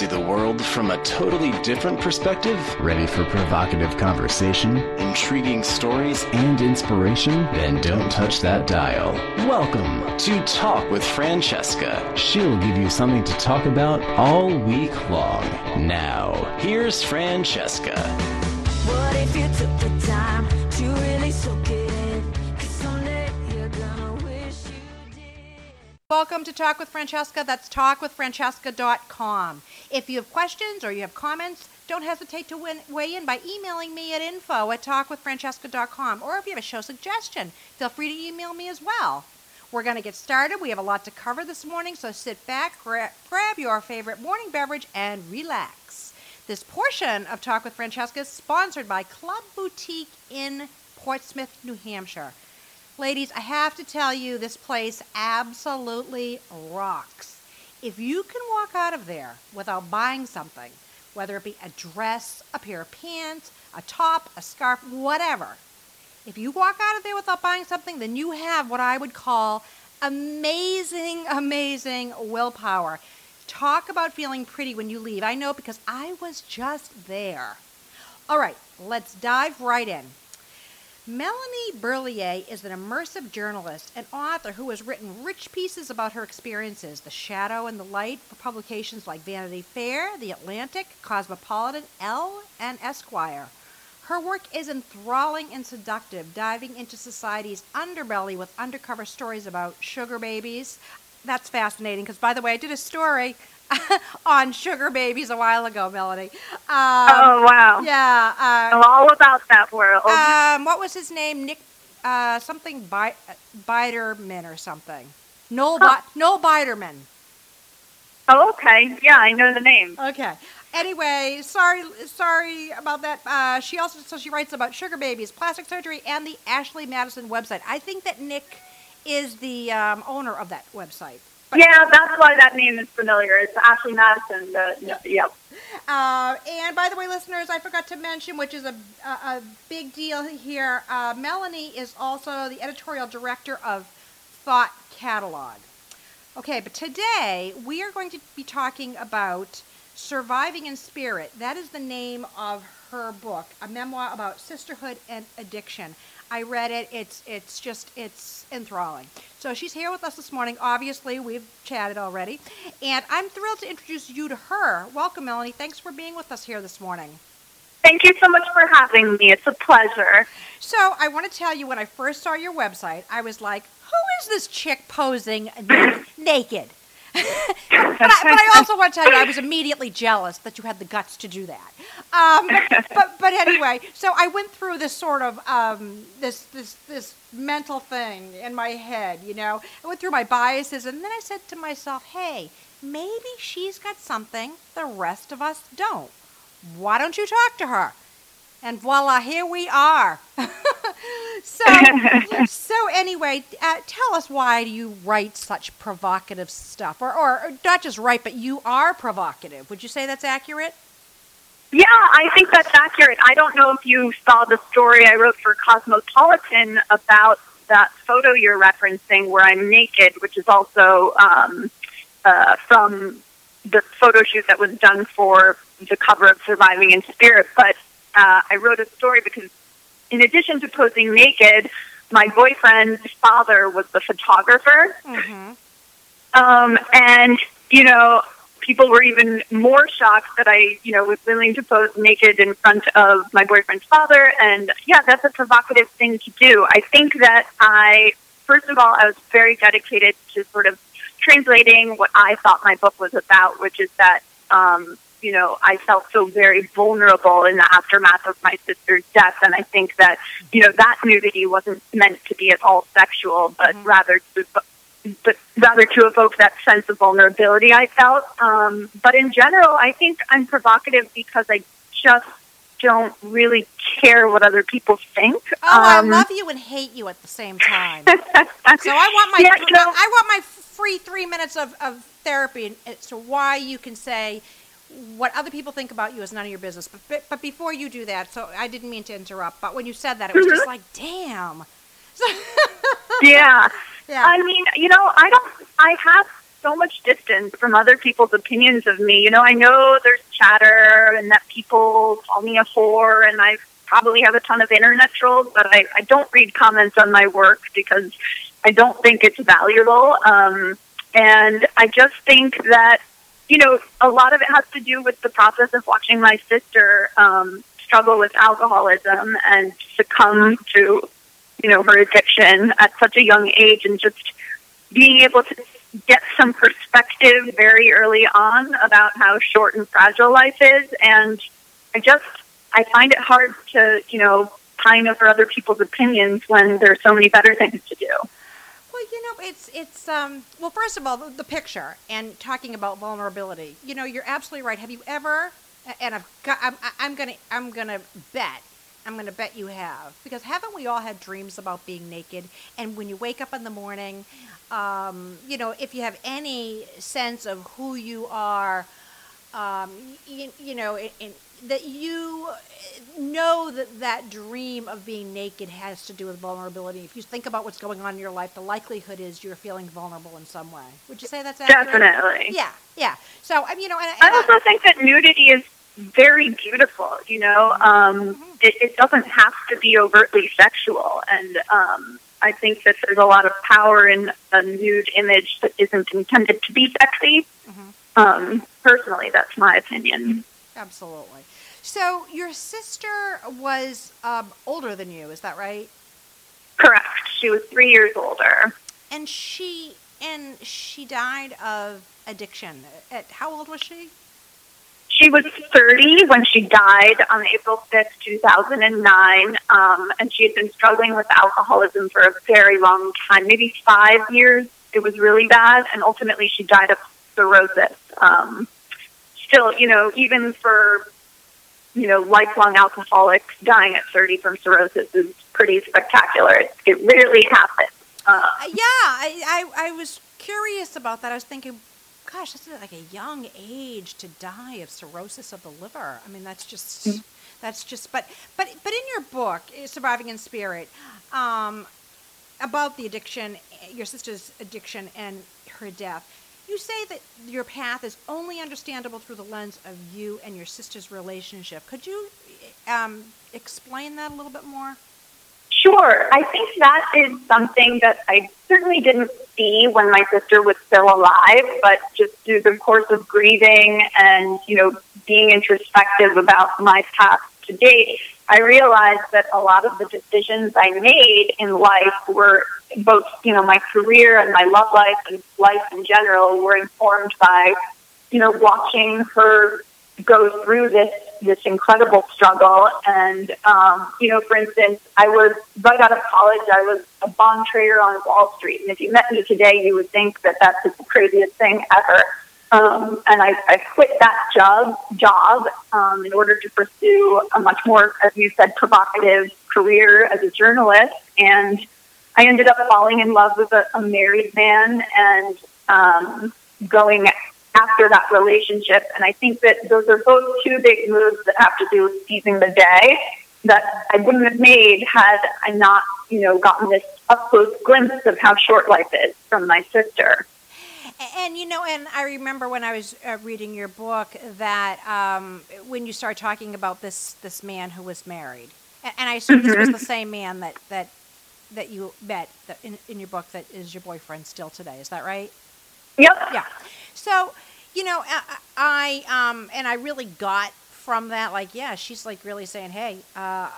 [0.00, 2.58] see the world from a totally different perspective?
[2.80, 6.24] Ready for provocative conversation Intriguing stories?
[6.32, 7.34] and inspiration?
[7.52, 9.12] Then don't touch that dial.
[9.46, 10.16] Welcome.
[10.16, 12.14] To Talk with Francesca.
[12.16, 15.44] She'll give you something to talk about all week long.
[15.86, 18.00] Now, Here's Francesca.
[18.86, 20.59] What if you took the time
[26.10, 27.44] Welcome to Talk with Francesca.
[27.46, 29.62] That's talkwithfrancesca.com.
[29.92, 33.38] If you have questions or you have comments, don't hesitate to win, weigh in by
[33.46, 36.20] emailing me at info at talkwithfrancesca.com.
[36.20, 39.24] Or if you have a show suggestion, feel free to email me as well.
[39.70, 40.60] We're going to get started.
[40.60, 44.20] We have a lot to cover this morning, so sit back, gra- grab your favorite
[44.20, 46.12] morning beverage, and relax.
[46.48, 52.32] This portion of Talk with Francesca is sponsored by Club Boutique in Portsmouth, New Hampshire.
[53.00, 56.38] Ladies, I have to tell you, this place absolutely
[56.70, 57.40] rocks.
[57.80, 60.70] If you can walk out of there without buying something,
[61.14, 65.56] whether it be a dress, a pair of pants, a top, a scarf, whatever,
[66.26, 69.14] if you walk out of there without buying something, then you have what I would
[69.14, 69.64] call
[70.02, 73.00] amazing, amazing willpower.
[73.46, 75.22] Talk about feeling pretty when you leave.
[75.22, 77.56] I know because I was just there.
[78.28, 80.04] All right, let's dive right in.
[81.10, 86.22] Melanie Berliet is an immersive journalist and author who has written rich pieces about her
[86.22, 92.44] experiences, the shadow and the light, for publications like Vanity Fair, The Atlantic, Cosmopolitan, Elle,
[92.60, 93.48] and Esquire.
[94.02, 100.20] Her work is enthralling and seductive, diving into society's underbelly with undercover stories about sugar
[100.20, 100.78] babies.
[101.24, 103.34] That's fascinating because, by the way, I did a story
[104.26, 106.30] on sugar babies a while ago, Melanie.
[106.68, 107.80] Um, Oh wow!
[107.82, 108.34] Yeah.
[108.38, 110.04] Uh, I'm all about that world.
[110.06, 111.44] um, what was his name?
[111.46, 111.60] Nick,
[112.04, 113.14] uh, something Bi-
[113.66, 115.06] Biderman or something.
[115.50, 116.96] Noel, Bi- Noel Biderman.
[118.28, 118.96] oh, okay.
[119.02, 119.96] Yeah, I know the name.
[119.98, 120.34] Okay.
[120.72, 123.20] Anyway, sorry, sorry about that.
[123.26, 127.28] Uh, she also so she writes about sugar babies, plastic surgery, and the Ashley Madison
[127.28, 127.60] website.
[127.68, 128.58] I think that Nick
[129.04, 131.18] is the um, owner of that website.
[131.54, 133.36] Yeah, that's why that name is familiar.
[133.38, 134.52] It's Ashley Madison.
[134.52, 135.34] The, yep.
[135.88, 138.74] Uh, and by the way, listeners, I forgot to mention, which is a,
[139.04, 140.84] a, a big deal here.
[140.88, 143.86] Uh, Melanie is also the editorial director of
[144.44, 145.56] Thought Catalog.
[146.36, 149.62] Okay, but today we are going to be talking about
[149.96, 151.32] Surviving in Spirit.
[151.36, 155.96] That is the name of her book, a memoir about sisterhood and addiction.
[156.30, 156.88] I read it.
[156.92, 159.06] It's it's just it's enthralling.
[159.40, 160.56] So she's here with us this morning.
[160.60, 162.40] Obviously, we've chatted already,
[162.80, 164.86] and I'm thrilled to introduce you to her.
[164.94, 165.50] Welcome, Melanie.
[165.50, 167.18] Thanks for being with us here this morning.
[167.82, 169.32] Thank you so much for having me.
[169.32, 170.28] It's a pleasure.
[170.60, 173.64] So I want to tell you, when I first saw your website, I was like,
[173.86, 176.68] "Who is this chick posing na- naked?"
[177.12, 180.64] But, I, but I also want to tell you, I was immediately jealous that you
[180.64, 181.72] had the guts to do that.
[182.12, 186.74] Um, but, but but anyway, so I went through this sort of um, this this
[186.88, 189.20] this mental thing in my head.
[189.24, 192.50] You know, I went through my biases, and then I said to myself, "Hey,
[192.82, 196.10] maybe she's got something the rest of us don't.
[196.76, 197.92] Why don't you talk to her?"
[198.62, 200.20] And voila, here we are.
[201.44, 207.52] so, so anyway, uh, tell us why do you write such provocative stuff, or, or
[207.64, 209.68] not just write, but you are provocative.
[209.70, 210.74] Would you say that's accurate?
[211.72, 213.18] Yeah, I think that's accurate.
[213.24, 218.32] I don't know if you saw the story I wrote for Cosmopolitan about that photo
[218.32, 221.70] you're referencing where I'm naked, which is also um,
[222.24, 223.22] uh, from
[223.64, 225.56] the photo shoot that was done for
[225.88, 227.46] the cover of Surviving in Spirit.
[227.56, 227.76] But
[228.16, 229.50] uh, I wrote a story because,
[230.10, 231.70] in addition to posing naked,
[232.10, 234.96] my boyfriend's father was the photographer.
[235.04, 235.52] Mm-hmm.
[236.32, 237.38] Um, and,
[237.70, 238.22] you know,
[238.60, 242.54] people were even more shocked that I, you know, was willing to pose naked in
[242.54, 244.32] front of my boyfriend's father.
[244.40, 246.66] And yeah, that's a provocative thing to do.
[246.68, 248.12] I think that I,
[248.44, 250.80] first of all, I was very dedicated to sort of
[251.18, 254.20] translating what I thought my book was about, which is that,
[254.50, 259.36] um, you know, I felt so very vulnerable in the aftermath of my sister's death.
[259.42, 260.18] And I think that,
[260.52, 264.44] you know, that nudity wasn't meant to be at all sexual, but rather to
[265.24, 268.24] but rather to evoke that sense of vulnerability I felt.
[268.40, 271.62] Um, but in general, I think I'm provocative because I
[271.92, 272.26] just
[272.80, 273.66] don't really
[274.00, 275.42] care what other people think.
[275.62, 278.04] Oh, I Um, love you and hate you at the same time.
[278.06, 283.06] so I want my Yeah, I want my free three minutes of, of therapy as
[283.06, 284.42] to why you can say
[285.16, 286.88] what other people think about you is none of your business.
[286.88, 289.86] But, but but before you do that, so I didn't mean to interrupt, but when
[289.86, 291.64] you said that, it was just like, damn.
[293.22, 293.68] yeah.
[294.08, 294.24] Yeah.
[294.26, 295.68] I mean, you know, I don't.
[295.78, 296.26] I have
[296.62, 299.22] so much distance from other people's opinions of me.
[299.22, 303.56] You know, I know there's chatter and that people call me a whore, and I
[303.86, 307.26] probably have a ton of internet trolls, but I, I don't read comments on my
[307.26, 308.12] work because
[308.64, 310.16] I don't think it's valuable.
[310.24, 310.78] Um,
[311.12, 312.98] and I just think that,
[313.50, 316.36] you know, a lot of it has to do with the process of watching my
[316.48, 321.02] sister um, struggle with alcoholism and succumb to,
[321.60, 324.32] you know, her addiction at such a young age and just
[324.92, 325.56] being able to
[326.06, 330.88] get some perspective very early on about how short and fragile life is.
[331.02, 331.40] And
[331.92, 332.24] I just,
[332.72, 337.12] I find it hard to, you know, pine over other people's opinions when there's so
[337.12, 338.16] many better things to do.
[339.00, 342.74] Well, you know, it's it's um well, first of all, the, the picture and talking
[342.74, 343.76] about vulnerability.
[343.84, 344.78] You know, you're absolutely right.
[344.78, 345.52] Have you ever?
[346.00, 346.58] And I've got.
[346.60, 347.34] I'm, I'm gonna.
[347.50, 348.00] I'm gonna
[348.34, 348.62] bet.
[349.06, 352.44] I'm gonna bet you have because haven't we all had dreams about being naked?
[352.76, 354.26] And when you wake up in the morning,
[354.70, 358.86] um, you know, if you have any sense of who you are,
[359.54, 359.90] um,
[360.26, 361.32] you, you know, in, in,
[361.66, 362.48] that you
[363.18, 367.00] know that that dream of being naked has to do with vulnerability.
[367.00, 369.86] If you think about what's going on in your life, the likelihood is you're feeling
[369.86, 370.84] vulnerable in some way.
[371.08, 371.86] Would you say that's accurate?
[371.86, 372.54] Definitely.
[372.54, 373.16] Yeah, yeah.
[373.42, 375.62] So, I mean, you know, and, and I also think that nudity is
[375.96, 377.10] very beautiful.
[377.26, 382.84] You know, um, it, it doesn't have to be overtly sexual, and um, I think
[382.84, 386.94] that there's a lot of power in a nude image that isn't intended to be
[386.98, 387.46] sexy.
[388.16, 390.44] Um, personally, that's my opinion.
[390.76, 391.42] absolutely.
[391.82, 395.88] So, your sister was um, older than you, is that right?
[396.76, 397.28] Correct.
[397.38, 398.74] She was three years older.
[399.10, 402.84] And she and she died of addiction.
[403.10, 404.10] At how old was she?
[405.08, 410.70] She was 30 when she died on April 5th, 2009, um, and she had been
[410.70, 414.66] struggling with alcoholism for a very long time, maybe five years.
[414.94, 416.98] It was really bad, and ultimately she died of
[417.40, 417.96] cirrhosis.
[418.18, 418.68] Um,
[419.36, 421.06] still, you know, even for
[421.94, 426.54] you know lifelong alcoholics, dying at 30 from cirrhosis is pretty spectacular.
[426.54, 427.90] It, it rarely happens.
[428.26, 431.32] Uh, Uh, yeah, I, I, I was curious about that.
[431.32, 431.80] I was thinking,
[432.30, 436.20] gosh, that's like a young age to die of cirrhosis of the liver.
[436.24, 437.08] I mean, that's just
[437.60, 438.12] that's just.
[438.12, 440.88] But but but in your book, eh, Surviving in Spirit,
[441.32, 441.86] um,
[442.60, 445.42] about the addiction, eh, your sister's addiction and
[445.78, 446.24] her death.
[446.70, 450.66] You say that your path is only understandable through the lens of you and your
[450.66, 451.84] sister's relationship.
[451.88, 452.28] Could you
[452.86, 454.96] um, explain that a little bit more?
[455.70, 456.28] Sure.
[456.32, 461.12] I think that is something that I certainly didn't see when my sister was still
[461.12, 464.96] alive, but just through the course of grieving and, you know,
[465.26, 470.74] being introspective about my past to date, I realized that a lot of the decisions
[470.76, 472.64] I made in life were
[472.98, 477.34] both, you know, my career and my love life and life in general were informed
[477.40, 477.74] by,
[478.30, 479.82] you know, watching her
[480.24, 482.88] go through this this incredible struggle.
[483.06, 486.60] And um, you know, for instance, I was right out of college.
[486.72, 489.94] I was a bond trader on Wall Street, and if you met me today, you
[489.94, 492.22] would think that that's the craziest thing ever.
[492.72, 497.80] Um, and I, I quit that job job um, in order to pursue a much
[497.84, 501.14] more, as you said, provocative career as a journalist.
[501.38, 501.84] And
[502.36, 505.58] I ended up falling in love with a, a married man and
[505.88, 506.52] um,
[506.88, 507.26] going
[507.74, 509.04] after that relationship.
[509.14, 512.26] And I think that those are both two big moves that have to do with
[512.26, 513.18] seizing the day
[513.64, 518.24] that I wouldn't have made had I not, you know, gotten this up close glimpse
[518.26, 520.46] of how short life is from my sister.
[521.36, 525.62] And you know, and I remember when I was uh, reading your book that um,
[525.86, 528.70] when you start talking about this this man who was married,
[529.04, 531.10] and, and I assume this was the same man that that
[531.74, 534.98] that you met that in, in your book that is your boyfriend still today.
[535.00, 535.50] Is that right?
[536.18, 536.36] Yep.
[536.52, 536.64] Yeah.
[537.14, 537.52] So,
[537.94, 542.44] you know, I, I um, and I really got from that, like, yeah, she's like
[542.44, 543.70] really saying, hey, uh,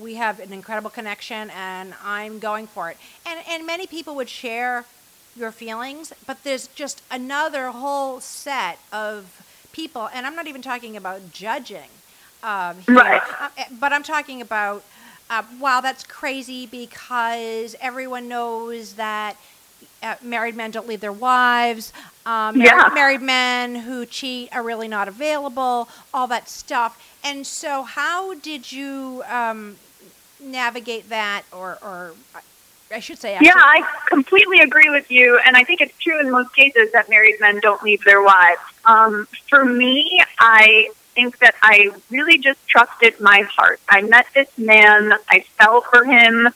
[0.00, 2.96] we have an incredible connection, and I'm going for it.
[3.26, 4.84] And and many people would share
[5.36, 10.96] your feelings, but there's just another whole set of people, and I'm not even talking
[10.96, 11.88] about judging.
[12.42, 13.22] Um, here, Right.
[13.40, 13.48] uh,
[13.80, 14.82] but I'm talking about,
[15.32, 19.36] uh, wow, that's crazy because everyone knows that
[20.02, 21.92] uh, married men don't leave their wives.
[22.26, 22.90] Um, Yeah.
[22.94, 25.88] married men who cheat are really not available.
[26.12, 26.98] All that stuff.
[27.24, 29.76] And so, how did you um,
[30.38, 32.14] navigate that, or, or
[32.92, 36.20] I should say, actually, Yeah, I completely agree with you, and I think it's true
[36.20, 38.60] in most cases that married men don't leave their wives.
[38.84, 43.80] Um, for me, I think that I really just trusted my heart.
[43.88, 46.48] I met this man, I fell for him.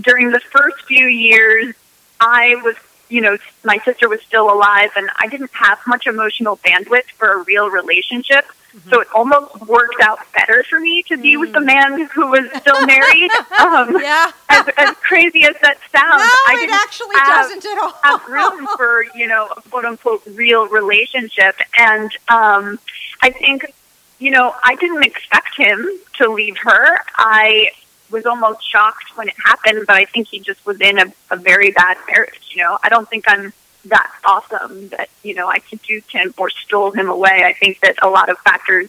[0.00, 1.74] During the first few years,
[2.20, 2.76] I was,
[3.08, 7.32] you know, my sister was still alive and I didn't have much emotional bandwidth for
[7.32, 8.44] a real relationship.
[8.88, 12.46] So it almost worked out better for me to be with the man who was
[12.62, 13.30] still married.
[13.60, 14.32] Um, Yeah.
[14.48, 17.92] as, as crazy as that sounds, No, I it didn't actually have, doesn't at all.
[18.02, 21.56] have room for you know a quote unquote real relationship.
[21.78, 22.78] And um,
[23.20, 23.74] I think
[24.22, 25.84] you know I didn't expect him
[26.18, 26.98] to leave her.
[27.16, 27.70] I
[28.10, 31.36] was almost shocked when it happened, but I think he just was in a, a
[31.36, 32.52] very bad marriage.
[32.52, 33.52] You know, I don't think I'm
[33.86, 37.42] that awesome that you know I seduced him or stole him away.
[37.44, 38.88] I think that a lot of factors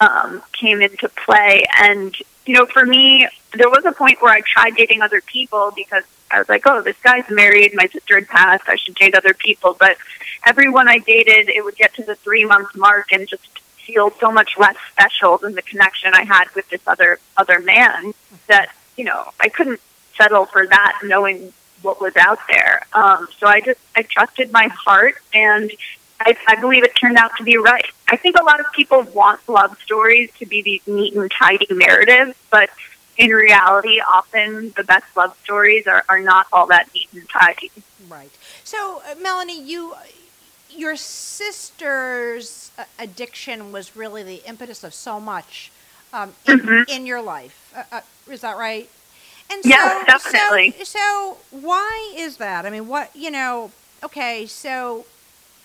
[0.00, 2.12] um, came into play, and
[2.44, 6.02] you know, for me, there was a point where I tried dating other people because
[6.30, 9.34] I was like, oh, this guy's married, my sister had passed, I should date other
[9.34, 9.76] people.
[9.78, 9.96] But
[10.44, 13.53] everyone I dated, it would get to the three month mark and just
[13.86, 18.14] feel so much less special than the connection I had with this other other man
[18.48, 19.80] that you know I couldn't
[20.16, 22.86] settle for that, knowing what was out there.
[22.92, 25.70] Um, so I just I trusted my heart, and
[26.20, 27.86] I, I believe it turned out to be right.
[28.08, 31.66] I think a lot of people want love stories to be these neat and tidy
[31.70, 32.70] narratives, but
[33.16, 37.70] in reality, often the best love stories are, are not all that neat and tidy.
[38.08, 38.30] Right.
[38.64, 39.94] So, uh, Melanie, you,
[40.76, 45.70] your sister's uh, addiction was really the impetus of so much
[46.12, 46.88] um, in, Mhm.
[46.88, 47.72] in your life.
[47.76, 48.00] Uh, uh,
[48.32, 48.88] is that right?
[49.50, 49.70] And so,
[50.06, 50.72] definitely.
[50.78, 52.64] So, so, why is that?
[52.66, 53.70] I mean, what you know?
[54.02, 55.04] Okay, so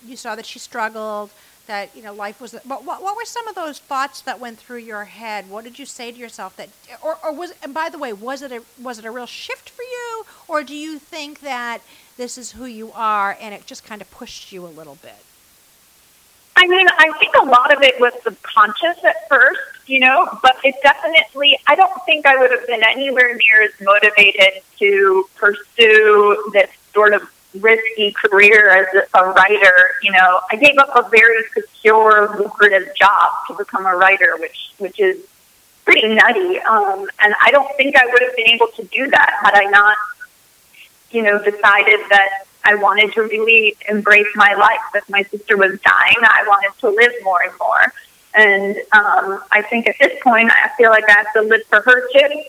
[0.06, 1.30] you saw that she struggled.
[1.66, 2.52] That you know, life was.
[2.66, 5.48] But what, what were some of those thoughts that went through your head?
[5.48, 6.68] What did you say to yourself that,
[7.00, 7.52] or, or was?
[7.62, 10.64] And by the way, was it a was it a real shift for you, or
[10.64, 11.80] do you think that
[12.20, 15.16] this is who you are and it just kind of pushed you a little bit?
[16.54, 20.56] I mean, I think a lot of it was subconscious at first, you know, but
[20.62, 26.50] it definitely, I don't think I would have been anywhere near as motivated to pursue
[26.52, 27.22] this sort of
[27.58, 29.72] risky career as a writer.
[30.02, 34.72] You know, I gave up a very secure, lucrative job to become a writer, which,
[34.76, 35.24] which is
[35.86, 36.58] pretty nutty.
[36.60, 39.64] Um, and I don't think I would have been able to do that had I
[39.70, 39.96] not,
[41.10, 44.80] you know, decided that I wanted to really embrace my life.
[44.92, 47.92] That my sister was dying, I wanted to live more and more.
[48.32, 51.80] And um, I think at this point, I feel like I have to live for
[51.80, 52.42] her too.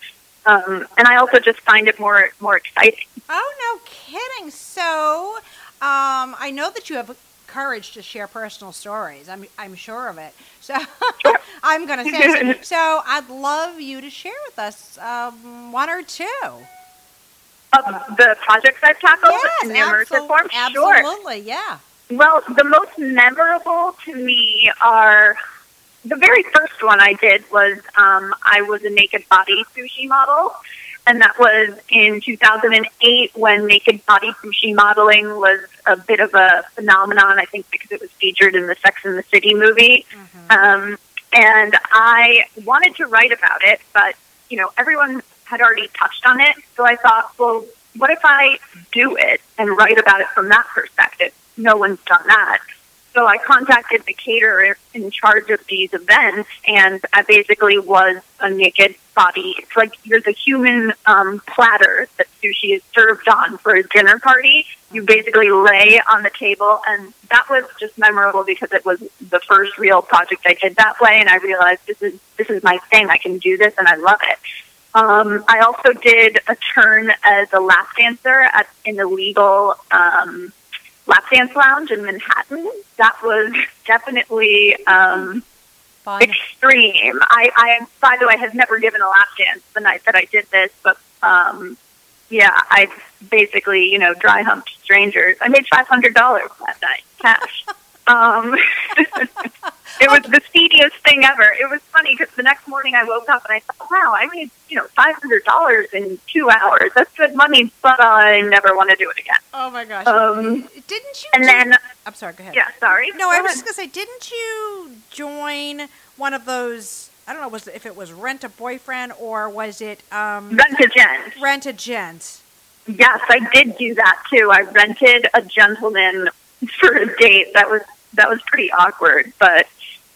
[0.47, 3.05] Um, and I also just find it more more exciting.
[3.29, 4.49] Oh, no kidding.
[4.49, 5.35] So,
[5.81, 7.15] um, I know that you have
[7.47, 9.27] courage to share personal stories.
[9.27, 10.33] I'm, I'm sure of it.
[10.61, 10.75] So,
[11.63, 12.53] I'm going to say so.
[12.63, 16.25] So, I'd love you to share with us um, one or two.
[17.73, 20.95] Of the projects I've tackled Yes, in the immersive absol- form, sure.
[20.95, 21.79] absolutely, yeah.
[22.09, 25.35] Well, the most memorable to me are
[26.07, 30.53] the very first one I did was um, I was a naked body sushi model,
[31.05, 36.63] and that was in 2008 when naked body sushi modeling was a bit of a
[36.75, 37.39] phenomenon.
[37.39, 40.05] I think because it was featured in the Sex and the City movie,
[40.49, 40.97] um,
[41.33, 44.15] and I wanted to write about it, but
[44.49, 47.65] you know everyone had already touched on it, so I thought, well,
[47.97, 48.59] what if I
[48.91, 51.31] do it and write about it from that perspective?
[51.57, 52.59] No one's done that.
[53.17, 58.47] So I contacted the caterer in charge of these events, and I basically was a
[58.47, 59.55] naked body.
[59.57, 64.19] It's like you're the human um, platter that sushi is served on for a dinner
[64.19, 64.67] party.
[64.91, 69.39] You basically lay on the table, and that was just memorable because it was the
[69.47, 72.77] first real project I did that way, and I realized this is this is my
[72.91, 73.09] thing.
[73.09, 74.37] I can do this, and I love it.
[74.93, 80.53] Um, I also did a turn as a lap dancer at an illegal um,
[81.07, 82.69] lap dance lounge in Manhattan.
[82.97, 83.53] That was
[83.85, 85.43] definitely um,
[86.03, 86.21] Fun.
[86.21, 87.19] extreme.
[87.21, 90.25] I, I, by the way, have never given a lap dance the night that I
[90.25, 91.77] did this, but um,
[92.29, 92.89] yeah, I
[93.29, 95.37] basically, you know, dry humped strangers.
[95.41, 97.65] I made five hundred dollars that night, cash.
[98.07, 98.55] um,
[99.99, 101.43] it was the speediest thing ever.
[101.59, 104.27] It was funny because the next morning I woke up and I thought, wow, I
[104.33, 106.91] made you know five hundred dollars in two hours.
[106.95, 109.37] That's good money, but I never want to do it again.
[109.53, 110.05] Oh, my gosh.
[110.07, 111.29] Um, didn't you?
[111.33, 112.55] and do- then, I'm sorry, go ahead.
[112.55, 113.09] yeah, sorry.
[113.15, 113.65] No, I was ahead.
[113.65, 117.09] just going to say, didn't you join one of those?
[117.27, 120.79] I don't know, was if it was rent a boyfriend or was it um, Rent
[120.79, 121.33] a gent.
[121.41, 122.41] rent a gent?
[122.87, 124.49] Yes, I did do that too.
[124.51, 126.29] I rented a gentleman
[126.79, 127.53] for a date.
[127.53, 127.81] That was
[128.13, 129.67] that was pretty awkward, but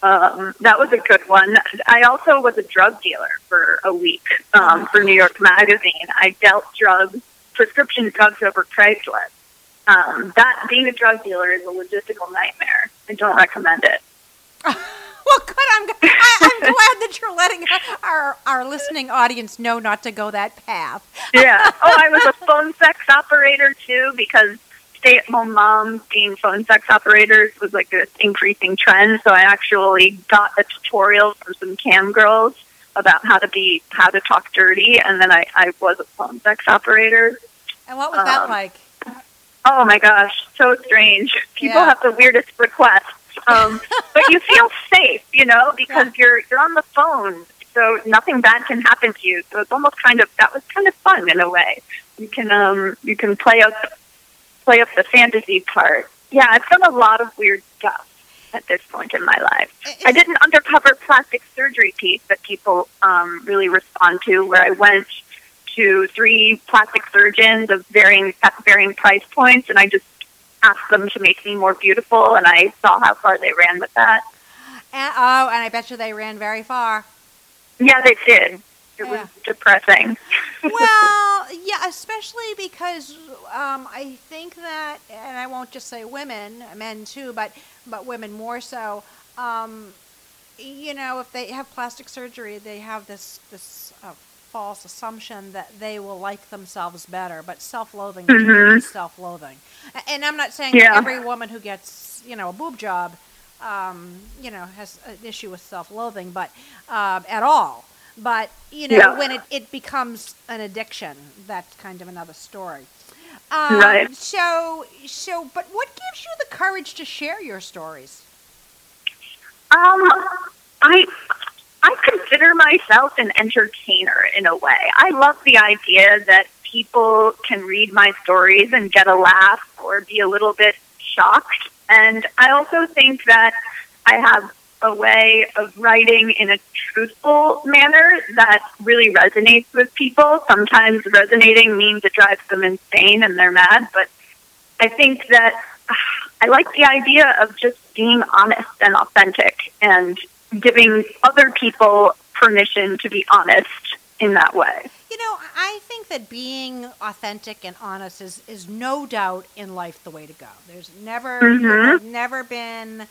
[0.04, 1.58] um, that was a good one.
[1.86, 4.24] I also was a drug dealer for a week
[4.54, 6.08] um, for New York Magazine.
[6.16, 7.20] I dealt drugs,
[7.54, 9.30] prescription drugs over Craigslist.
[9.88, 12.90] Um, that being a drug dealer is a logistical nightmare.
[13.10, 14.02] I don't recommend it.
[15.24, 15.56] Well, good.
[15.74, 17.64] I'm, I, I'm glad that you're letting
[18.04, 21.08] our, our listening audience know not to go that path.
[21.34, 21.72] yeah.
[21.84, 24.58] Oh, I was a phone sex operator too because
[25.02, 29.20] stay-at-home moms being phone sex operators was like an increasing trend.
[29.24, 32.56] So I actually got a tutorial from some cam girls
[32.96, 36.40] about how to be how to talk dirty, and then I, I was a phone
[36.42, 37.38] sex operator.
[37.88, 38.74] And what was that Um, like?
[39.66, 41.32] Oh my gosh, so strange.
[41.56, 41.86] People Yeah.
[41.90, 43.14] have the weirdest requests,
[43.48, 43.80] um,
[44.14, 48.66] but you feel safe, you know, because you're you're on the phone, so nothing bad
[48.66, 49.42] can happen to you.
[49.52, 51.82] So it's almost kind of that was kind of fun in a way.
[52.18, 53.74] You can um you can play up
[54.72, 56.10] play up the fantasy part.
[56.32, 58.08] Yeah, I've done a lot of weird stuff
[58.54, 59.70] at this point in my life.
[60.06, 64.70] I did an undercover plastic surgery piece that people um, really respond to, where I
[64.70, 65.08] went
[65.76, 70.06] to three plastic surgeons of varying at varying price points, and I just
[70.64, 73.94] asked them to make me more beautiful, and I saw how far they ran with
[73.96, 74.22] that.
[74.94, 77.04] And, oh, and I bet you they ran very far.
[77.78, 78.62] Yeah, they did.
[79.02, 79.22] It Yeah.
[79.24, 80.18] was depressing.
[80.64, 83.18] well, yeah, especially because
[83.54, 87.52] um, I think that, and I won't just say women, men too, but
[87.88, 89.04] but women more so.
[89.38, 89.94] Um,
[90.60, 94.12] you know, if they have plastic surgery, they have this this uh,
[94.52, 98.78] false assumption that they will like themselves better, but self-loathing Mhm.
[98.78, 99.58] is self-loathing.
[100.08, 100.98] And I'm not saying Yeah.
[100.98, 103.16] every woman who gets you know a boob job,
[103.62, 106.52] um, you know, has an issue with self-loathing, but
[106.88, 107.86] uh, at all.
[108.18, 109.18] But you know, Yeah.
[109.18, 111.16] when it, it becomes an addiction,
[111.48, 112.86] that's kind of another story.
[113.52, 114.14] Um, Right.
[114.16, 118.22] So, so, but what gives you the courage to share your stories?
[119.72, 120.02] Um,
[120.82, 121.06] I
[121.84, 124.92] I consider myself an entertainer in a way.
[124.96, 130.02] I love the idea that people can read my stories and get a laugh or
[130.02, 131.70] be a little bit shocked.
[131.90, 133.54] And I also think that
[134.06, 140.44] I have a way of writing in a truthful manner that really resonates with people.
[140.48, 144.08] Sometimes resonating means it drives them insane and they're mad, but
[144.80, 145.64] I think that
[146.42, 150.18] I like the idea of just being honest and authentic and
[150.60, 153.68] giving other people permission to be honest
[154.20, 154.90] in that way.
[155.12, 160.04] You know, I think that being authentic and honest is, is no doubt in life
[160.04, 160.48] the way to go.
[160.68, 161.62] There's never Mhm.
[161.62, 163.08] there's never been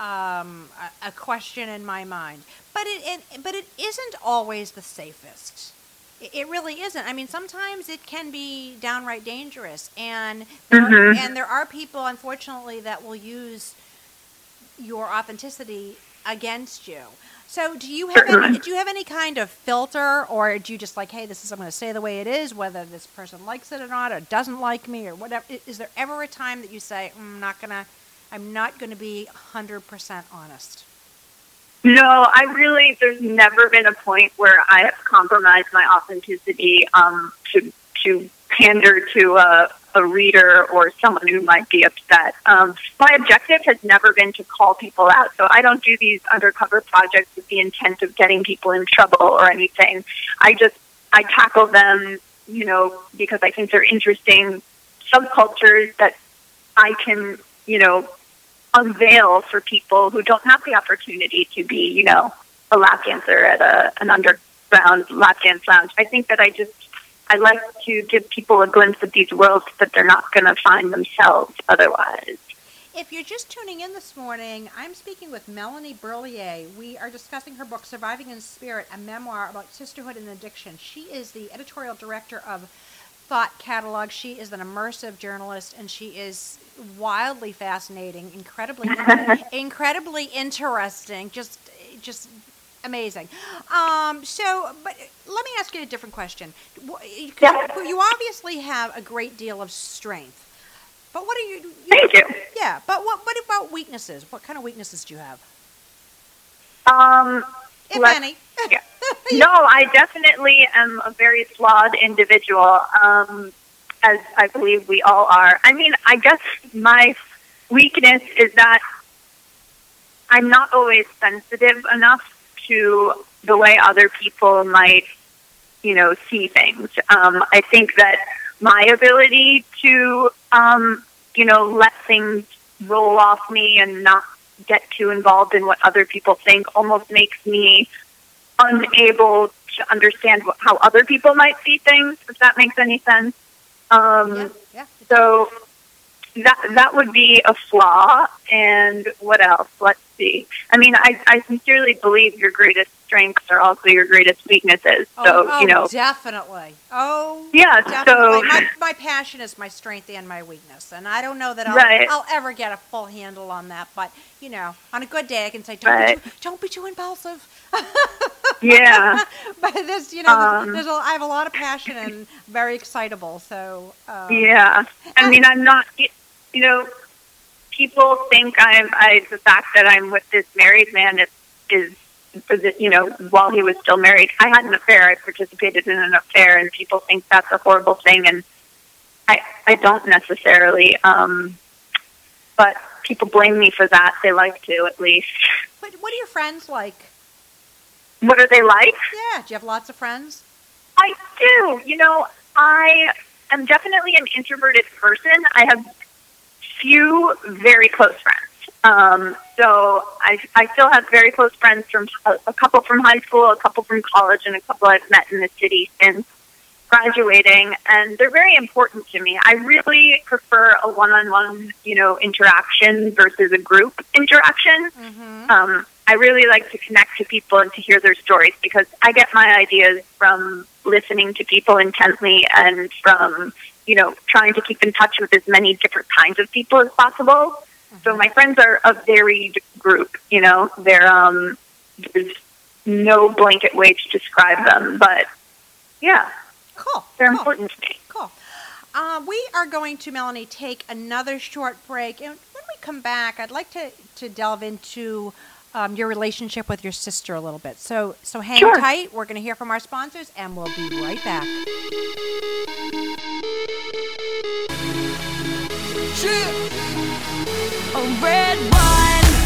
[0.00, 0.70] um,
[1.04, 2.42] a, a question in my mind,
[2.74, 5.72] but it, it but it isn't always the safest.
[6.20, 7.06] It, it really isn't.
[7.06, 11.16] I mean, sometimes it can be downright dangerous, and there are, Mhm.
[11.16, 13.74] and there are people, unfortunately, that will use
[14.78, 17.02] your authenticity against you.
[17.46, 20.78] So, do you have any, do you have any kind of filter, or do you
[20.78, 23.06] just like, hey, this is I'm going to say the way it is, whether this
[23.06, 25.44] person likes it or not, or doesn't like me, or whatever?
[25.66, 27.86] Is there ever a time that you say, "Mm, I'm not gonna,
[28.32, 30.84] I'm not going to be 100% honest?
[31.82, 37.32] No, I really, there's never been a point where I have compromised my authenticity um,
[37.52, 37.72] to,
[38.04, 42.34] to pander to a, a reader or someone who might be upset.
[42.44, 45.34] Um, my objective has never been to call people out.
[45.36, 49.22] So I don't do these undercover projects with the intent of getting people in trouble
[49.22, 50.04] or anything.
[50.38, 50.76] I just,
[51.12, 54.62] I tackle them, you know, because I think they're interesting
[55.10, 56.14] subcultures that
[56.76, 58.08] I can, you know,
[58.74, 62.32] unveil for people who don't have the opportunity to be, you know,
[62.70, 65.90] a lap dancer at a an underground lap dance lounge.
[65.98, 66.72] I think that I just
[67.28, 70.54] I like to give people a glimpse of these worlds that they're not going to
[70.56, 72.38] find themselves otherwise.
[72.92, 76.74] If you're just tuning in this morning, I'm speaking with Melanie Berliet.
[76.76, 80.76] We are discussing her book, Surviving in Spirit, a memoir about sisterhood and addiction.
[80.76, 82.68] She is the editorial director of
[83.30, 84.10] Thought Catalog.
[84.10, 86.58] She is an immersive journalist, and she is
[86.98, 88.88] wildly fascinating, incredibly,
[89.52, 91.30] incredibly interesting.
[91.30, 91.56] Just,
[92.02, 92.28] just
[92.82, 93.28] amazing.
[93.72, 94.96] Um, so, but
[95.28, 96.52] let me ask you a different question.
[96.82, 97.78] You- Yeah.
[97.78, 100.44] You obviously have a great deal of strength.
[101.12, 101.56] But what are you?
[101.62, 102.22] you Thank you.
[102.56, 104.24] Yeah, but what what about weaknesses?
[104.32, 105.38] What kind of weaknesses do you have,
[106.86, 107.44] Um,
[107.90, 108.36] if let's- any?
[108.70, 108.80] yeah.
[109.32, 113.52] no, I definitely am a very flawed individual, um,
[114.02, 115.58] as I believe we all are.
[115.64, 116.40] I mean, I guess
[116.72, 117.14] my
[117.70, 118.80] weakness is that
[120.28, 122.22] I'm not always sensitive enough
[122.68, 125.04] to the way other people might,
[125.82, 126.90] you know, see things.
[127.08, 128.16] Um, I think that
[128.60, 132.44] my ability to, um, you know, let things
[132.86, 134.24] roll off me and not
[134.66, 137.88] get too involved in what other people think almost makes me
[138.58, 143.34] unable to understand what, how other people might see things, if that makes any sense.
[143.90, 144.86] Um, yeah, yeah.
[145.08, 145.50] so
[146.36, 148.26] that that would be a flaw.
[148.52, 149.68] And what else?
[149.80, 150.46] Let's see.
[150.70, 155.08] I mean, I, I sincerely believe your greatest strengths are also your greatest weaknesses.
[155.18, 156.74] Oh, So oh, you know, definitely.
[156.92, 158.42] Oh, Yeah, definitely.
[158.42, 161.66] so- my, my passion is my strength and my weakness, and I don't know that
[161.66, 162.06] I'll, Right.
[162.08, 163.88] I'll ever get a full handle on that.
[163.96, 166.22] But you know, on a good day, I can say, "Don't, Right.
[166.22, 167.40] be, too, don't be too impulsive."
[168.62, 169.24] yeah.
[169.60, 172.76] but there's, you know, Um, there's a, I have a lot of passion and very
[172.76, 173.40] excitable.
[173.40, 174.84] So um, Yeah,
[175.16, 175.84] I mean, I'm not.
[175.98, 176.88] You know,
[177.72, 178.88] people think I'm.
[178.92, 181.28] I the fact that I'm with this married man is
[181.70, 181.92] is
[182.78, 184.30] you know while he was still married.
[184.38, 185.08] I had an affair.
[185.08, 188.44] I participated in an affair, and people think that's a horrible thing, and
[189.28, 190.96] I I don't necessarily.
[191.02, 191.58] Um,
[192.56, 194.16] but people blame me for that.
[194.22, 195.28] They like to, at least.
[195.80, 197.06] What, what are your friends like?
[198.20, 198.94] What are they like?
[199.14, 200.42] Yeah, do you have lots of friends?
[200.98, 201.80] I do.
[201.88, 203.12] You know, I
[203.50, 205.32] am definitely an introverted person.
[205.54, 205.86] I have
[206.60, 208.49] few very close friends.
[208.82, 213.18] Um, so I, I still have very close friends from a, a couple from high
[213.18, 216.26] school, a couple from college, and a couple I've met in the city since
[216.88, 219.38] graduating, and they're very important to me.
[219.44, 224.90] I really prefer a one-on-one, you know, interaction versus a group interaction.
[224.90, 225.50] Mm-hmm.
[225.50, 229.12] Um, I really like to connect to people and to hear their stories because I
[229.12, 233.52] get my ideas from listening to people intently and from,
[233.86, 236.90] you know, trying to keep in touch with as many different kinds of people as
[236.98, 237.54] possible.
[238.04, 241.58] So my friends are a varied group, you know, they're, um,
[242.12, 242.32] there's
[242.86, 245.26] no blanket way to describe them, but
[246.00, 246.30] yeah,
[246.76, 247.04] Cool.
[247.18, 247.38] they're cool.
[247.38, 247.96] important to me.
[248.08, 248.30] Cool.
[248.94, 252.20] Uh, we are going to, Melanie, take another short break.
[252.20, 255.32] And when we come back, I'd like to, to delve into
[255.74, 257.78] um, your relationship with your sister a little bit.
[257.78, 258.76] So, so hang Sure.
[258.78, 259.12] tight.
[259.12, 261.46] We're going to hear from our sponsors, and we'll be right back.
[267.40, 269.39] A red wine.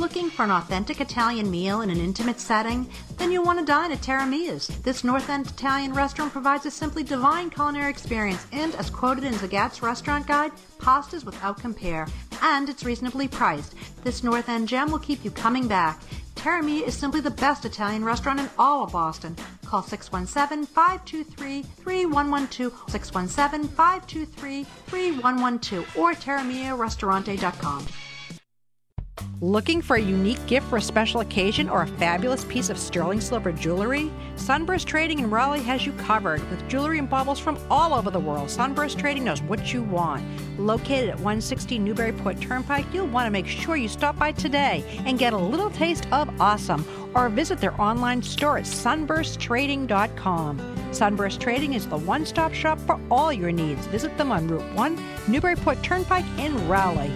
[0.00, 2.88] Looking for an authentic Italian meal in an intimate setting?
[3.18, 4.68] Then you'll want to dine at Terra Mia's.
[4.82, 9.34] This North End Italian restaurant provides a simply divine culinary experience and, as quoted in
[9.34, 12.08] Zagat's restaurant guide, pastas without compare.
[12.40, 13.74] And it's reasonably priced.
[14.02, 16.00] This North End gem will keep you coming back.
[16.34, 19.36] Terra Mia is simply the best Italian restaurant in all of Boston.
[19.66, 27.86] Call 617 523 3112, 617 523 3112, or terramiarestaurante.com.
[29.42, 33.22] Looking for a unique gift for a special occasion or a fabulous piece of sterling
[33.22, 34.10] silver jewelry?
[34.36, 38.20] Sunburst Trading in Rowley has you covered with jewelry and baubles from all over the
[38.20, 38.50] world.
[38.50, 40.22] Sunburst Trading knows what you want.
[40.58, 45.18] Located at 160 Newburyport Turnpike, you'll want to make sure you stop by today and
[45.18, 50.92] get a little taste of awesome or visit their online store at sunbursttrading.com.
[50.92, 53.86] Sunburst Trading is the one stop shop for all your needs.
[53.86, 57.10] Visit them on Route 1, Newburyport Turnpike in Rowley.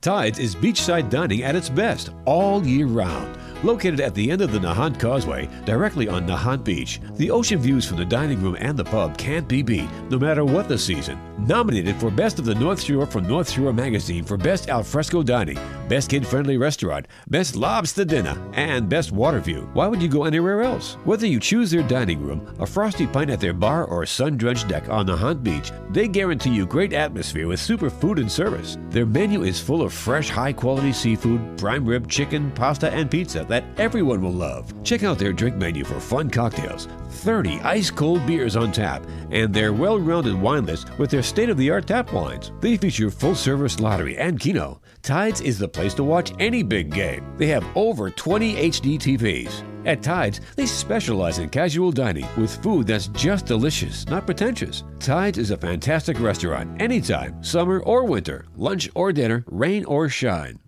[0.00, 3.36] Tides is beachside dining at its best all year round.
[3.62, 7.86] Located at the end of the Nahant Causeway, directly on Nahant Beach, the ocean views
[7.86, 11.18] from the dining room and the pub can't be beat, no matter what the season.
[11.46, 15.58] Nominated for Best of the North Shore from North Shore Magazine for Best Alfresco Dining,
[15.90, 19.68] Best Kid Friendly Restaurant, Best Lobster Dinner, and Best Water View.
[19.72, 20.94] Why would you go anywhere else?
[21.02, 24.36] Whether you choose their dining room, a frosty pint at their bar, or a sun
[24.36, 28.78] drenched deck on Nahant Beach, they guarantee you great atmosphere with super food and service.
[28.90, 33.44] Their menu is full of fresh, high quality seafood, prime rib, chicken, pasta, and pizza
[33.48, 34.72] that everyone will love.
[34.84, 39.52] Check out their drink menu for fun cocktails, 30 ice cold beers on tap, and
[39.52, 42.52] their well rounded wine list with their state of the art tap wines.
[42.60, 44.80] They feature full service lottery and keno.
[45.02, 47.34] Tides is the place to watch any big game.
[47.36, 49.64] They have over 20 HD TVs.
[49.86, 54.84] At Tides, they specialize in casual dining with food that's just delicious, not pretentious.
[54.98, 60.58] Tides is a fantastic restaurant anytime, summer or winter, lunch or dinner, rain or shine.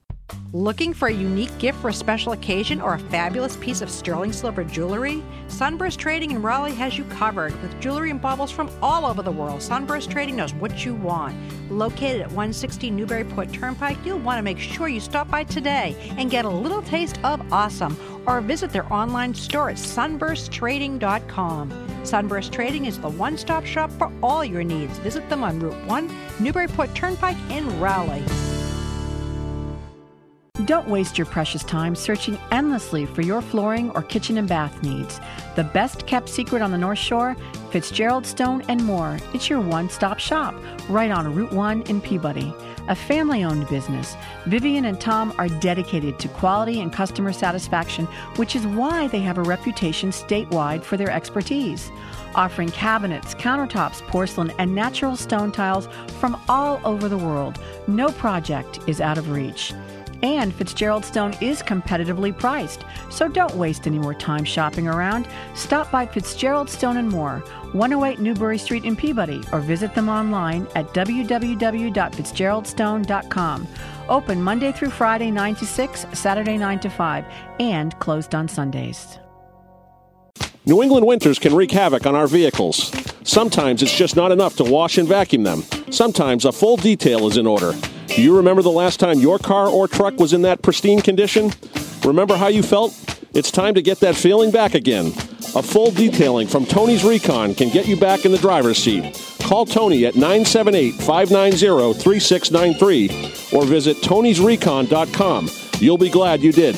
[0.54, 4.34] Looking for a unique gift for a special occasion or a fabulous piece of sterling
[4.34, 5.22] silver jewelry?
[5.48, 9.32] Sunburst Trading in Rowley has you covered with jewelry and baubles from all over the
[9.32, 9.62] world.
[9.62, 11.34] Sunburst Trading knows what you want.
[11.70, 16.30] Located at 160 Newburyport Turnpike, you'll want to make sure you stop by today and
[16.30, 22.04] get a little taste of awesome or visit their online store at sunbursttrading.com.
[22.04, 24.98] Sunburst Trading is the one stop shop for all your needs.
[24.98, 28.22] Visit them on Route 1, Newburyport Turnpike in Rowley.
[30.66, 35.18] Don't waste your precious time searching endlessly for your flooring or kitchen and bath needs.
[35.56, 37.34] The best kept secret on the North Shore,
[37.70, 39.18] Fitzgerald Stone and more.
[39.32, 40.54] It's your one stop shop
[40.90, 42.54] right on Route 1 in Peabody.
[42.88, 48.04] A family owned business, Vivian and Tom are dedicated to quality and customer satisfaction,
[48.36, 51.90] which is why they have a reputation statewide for their expertise.
[52.34, 55.88] Offering cabinets, countertops, porcelain, and natural stone tiles
[56.20, 59.72] from all over the world, no project is out of reach.
[60.22, 65.26] And Fitzgerald Stone is competitively priced, so don't waste any more time shopping around.
[65.54, 70.68] Stop by Fitzgerald Stone and More, 108 Newbury Street in Peabody, or visit them online
[70.76, 73.68] at www.fitzgeraldstone.com.
[74.08, 77.24] Open Monday through Friday 9 to 6, Saturday 9 to 5,
[77.58, 79.18] and closed on Sundays.
[80.64, 82.92] New England winters can wreak havoc on our vehicles.
[83.24, 85.62] Sometimes it's just not enough to wash and vacuum them.
[85.90, 87.74] Sometimes a full detail is in order.
[88.14, 91.50] Do you remember the last time your car or truck was in that pristine condition?
[92.04, 92.92] Remember how you felt?
[93.32, 95.06] It's time to get that feeling back again.
[95.56, 99.18] A full detailing from Tony's Recon can get you back in the driver's seat.
[99.40, 105.48] Call Tony at 978 590 3693 or visit tonysrecon.com.
[105.78, 106.76] You'll be glad you did.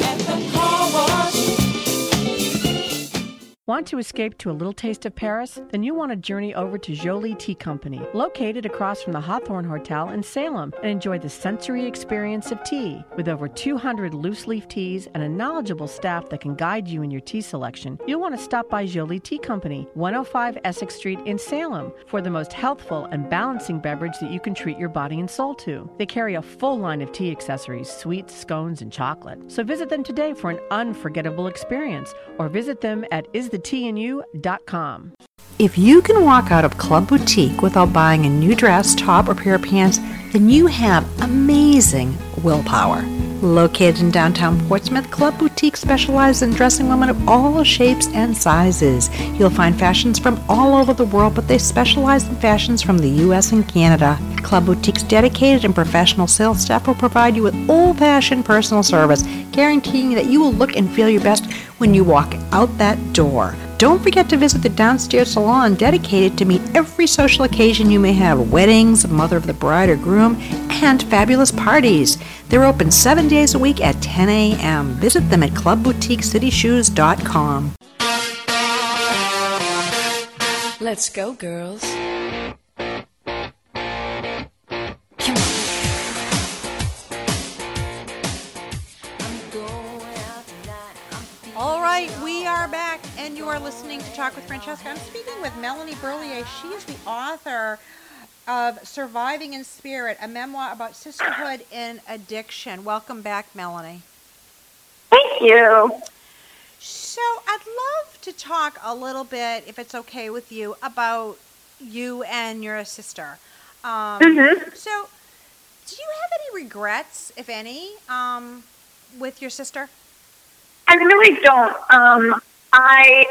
[3.74, 5.60] Want to escape to a little taste of Paris?
[5.72, 9.64] Then you want to journey over to Jolie Tea Company, located across from the Hawthorne
[9.64, 13.02] Hotel in Salem, and enjoy the sensory experience of tea.
[13.16, 17.10] With over 200 loose leaf teas and a knowledgeable staff that can guide you in
[17.10, 21.36] your tea selection, you'll want to stop by Jolie Tea Company, 105 Essex Street in
[21.36, 25.28] Salem, for the most healthful and balancing beverage that you can treat your body and
[25.28, 25.90] soul to.
[25.99, 29.51] They carry a full line of tea accessories, sweets, scones, and chocolate.
[29.51, 33.26] So visit them today for an unforgettable experience, or visit them at
[33.64, 35.12] isthetnu.com.
[35.58, 39.34] If you can walk out of Club Boutique without buying a new dress, top, or
[39.34, 39.98] pair of pants,
[40.32, 43.02] then you have amazing willpower.
[43.43, 49.11] Located in downtown Portsmouth, Club Boutique specializes in dressing women of all shapes and sizes.
[49.39, 53.09] You'll find fashions from all over the world, but they specialize in fashions from the
[53.09, 54.18] US and Canada.
[54.43, 59.22] Club Boutique's dedicated and professional sales staff will provide you with old fashioned personal service,
[59.53, 63.55] guaranteeing that you will look and feel your best when you walk out that door.
[63.79, 68.12] Don't forget to visit the downstairs salon dedicated to meet every social occasion you may
[68.12, 70.37] have weddings, mother of the bride or groom,
[70.70, 72.18] and fabulous parties.
[72.49, 74.95] They're open seven days a week at 10 a.m.
[74.95, 77.75] Visit them at clubboutiquecityshoes.com.
[80.81, 81.83] Let's go, girls.
[93.25, 94.87] And you are listening to Talk with Francesca.
[94.87, 96.45] I'm speaking with Melanie Berliet.
[96.61, 97.79] She is the author
[98.47, 102.85] of Surviving in Spirit, a memoir about sisterhood in addiction.
[102.85, 104.03] Welcome back, Melanie.
[105.09, 106.03] Thank you.
[106.79, 111.39] So, I'd love to talk a little bit, if it's okay with you, about
[111.81, 113.39] you and your sister.
[113.83, 114.77] Um, Mhm.
[114.77, 115.09] So,
[115.87, 118.64] do you have any regrets, if any, um,
[119.16, 119.89] with your sister?
[120.87, 121.75] I really don't.
[121.91, 122.43] Um,
[122.77, 123.27] I,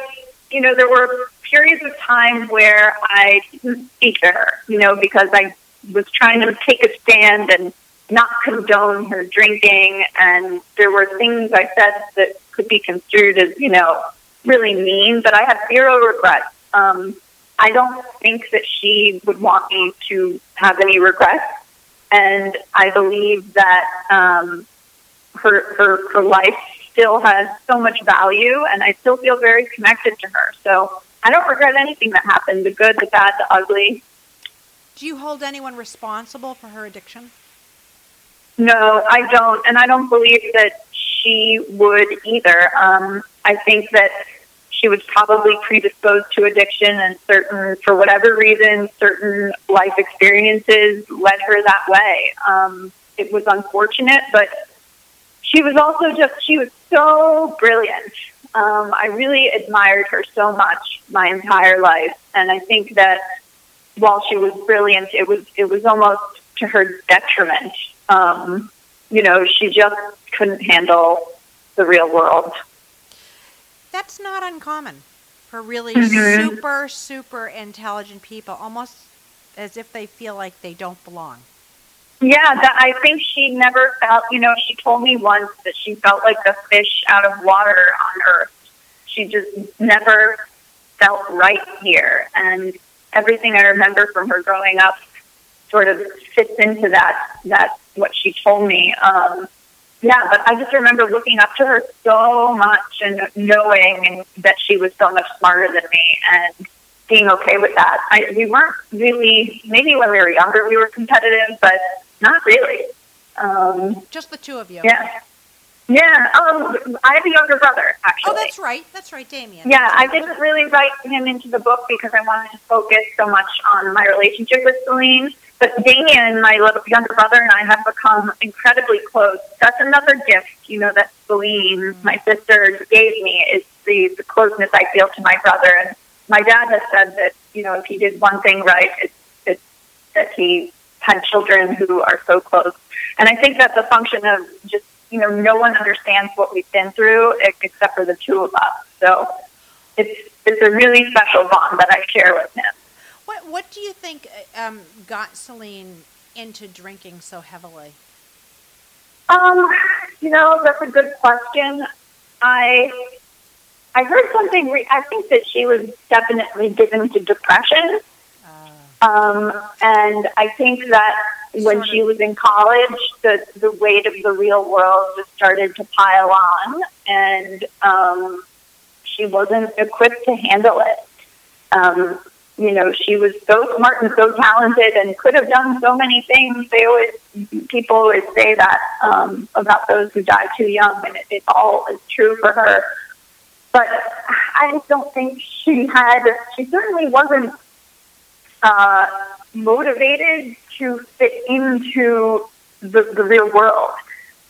[0.52, 4.96] you know, there were periods of time where I didn't speak to her, you know,
[4.96, 5.54] because I
[5.92, 7.74] was trying to take a stand and
[8.10, 13.60] not condone her drinking, and there were things I said that could be construed as,
[13.60, 14.02] you know,
[14.46, 16.46] really mean, but I have zero regrets.
[16.74, 17.16] Um,
[17.60, 21.44] I don't think that she would want me to have any regrets,
[22.12, 24.66] and I believe that um,
[25.36, 26.58] her, her her life
[26.94, 30.54] still has so much value, and I still feel very connected to her.
[30.64, 34.04] So I don't regret anything that happened—the good, the bad, the ugly.
[34.96, 37.32] Do you hold anyone responsible for her addiction?
[38.58, 42.76] No, I don't, and I don't believe that she would either.
[42.78, 44.12] Um, I think that
[44.70, 51.40] she was probably predisposed to addiction, and certain, for whatever reason, certain life experiences led
[51.42, 52.34] her that way.
[52.48, 54.50] Um, it was unfortunate, but
[55.54, 58.14] she was also just she was so brilliant.
[58.56, 63.20] Um, I really admired her so much my entire life, and I think that
[63.98, 66.22] while she was brilliant, it was it was almost
[66.58, 67.74] to her detriment.
[68.10, 68.72] Um,
[69.10, 69.96] you know, she just
[70.32, 71.32] couldn't handle
[71.76, 72.52] the real world.
[73.92, 75.04] That's not uncommon
[75.50, 76.50] for really Mhm.
[76.50, 78.98] super, super intelligent people, almost
[79.56, 81.44] as if they feel like they don't belong.
[82.24, 84.24] Yeah, that, I think she never felt.
[84.32, 87.76] You know, she told me once that she felt like a fish out of water
[87.76, 88.72] on Earth.
[89.06, 90.38] She just never
[91.00, 92.78] felt right here, and
[93.12, 94.96] everything I remember from her growing up
[95.70, 96.02] sort of
[96.34, 97.40] fits into that.
[97.44, 98.94] That what she told me.
[98.94, 99.50] Um,
[100.02, 104.78] yeah, but I just remember looking up to her so much and knowing that she
[104.78, 106.68] was so much smarter than me and
[107.10, 108.06] being okay with that.
[108.12, 111.80] I, we weren't really, maybe when we were younger we were competitive, but
[112.24, 112.86] not really.
[113.38, 114.82] Um, Just the two of you.
[114.84, 115.20] yeah.
[115.90, 118.32] Yeah, um, I have a younger brother, actually.
[118.32, 118.86] Oh, that's right.
[118.94, 119.70] That's right, Damien.
[119.70, 123.28] Yeah, I didn't really write him into the book because I wanted to focus so
[123.28, 125.34] much on my relationship with Celine.
[125.60, 129.40] But Damien, my little younger brother, and I have become incredibly close.
[129.60, 134.70] That's another gift, you know, that Celine, my sister, gave me is the, the closeness
[134.74, 135.76] I feel to my brother.
[135.86, 135.96] And
[136.30, 139.14] my dad has said that, you know, if he did one thing right, it's,
[139.46, 139.62] it's
[140.16, 140.72] that he
[141.04, 142.74] had children who are so close.
[143.18, 146.72] And I think that's a function of just, you know, no one understands what we've
[146.72, 148.78] been through except for the two of us.
[149.00, 149.28] So
[149.98, 152.74] it's, it's a really special bond that I share with him.
[153.26, 156.04] What What do you think uh, um, got Celine
[156.36, 157.94] into drinking so heavily?
[159.30, 159.70] Um,
[160.22, 161.86] you know, that's a good question.
[162.42, 162.92] I
[163.96, 164.70] I heard something.
[164.70, 168.00] Re- I think that she was definitely given to depression.
[169.04, 169.52] Um,
[169.82, 171.16] and I think that
[171.56, 175.84] when she was in college, the the weight of the real world just started to
[175.84, 178.44] pile on, and um,
[179.04, 181.00] she wasn't equipped to handle it.
[181.74, 182.20] Um,
[182.58, 186.22] you know, she was so smart and so talented and could have done so many
[186.22, 186.70] things.
[186.70, 187.12] They always,
[187.68, 191.86] people always say that um, about those who die too young, and it, it all
[191.92, 192.84] is true for her.
[193.74, 193.88] But
[194.56, 196.24] I just don't think she had,
[196.56, 197.54] she certainly wasn't
[198.64, 199.08] uh,
[199.54, 202.48] motivated to fit into
[202.82, 203.92] the, the real world.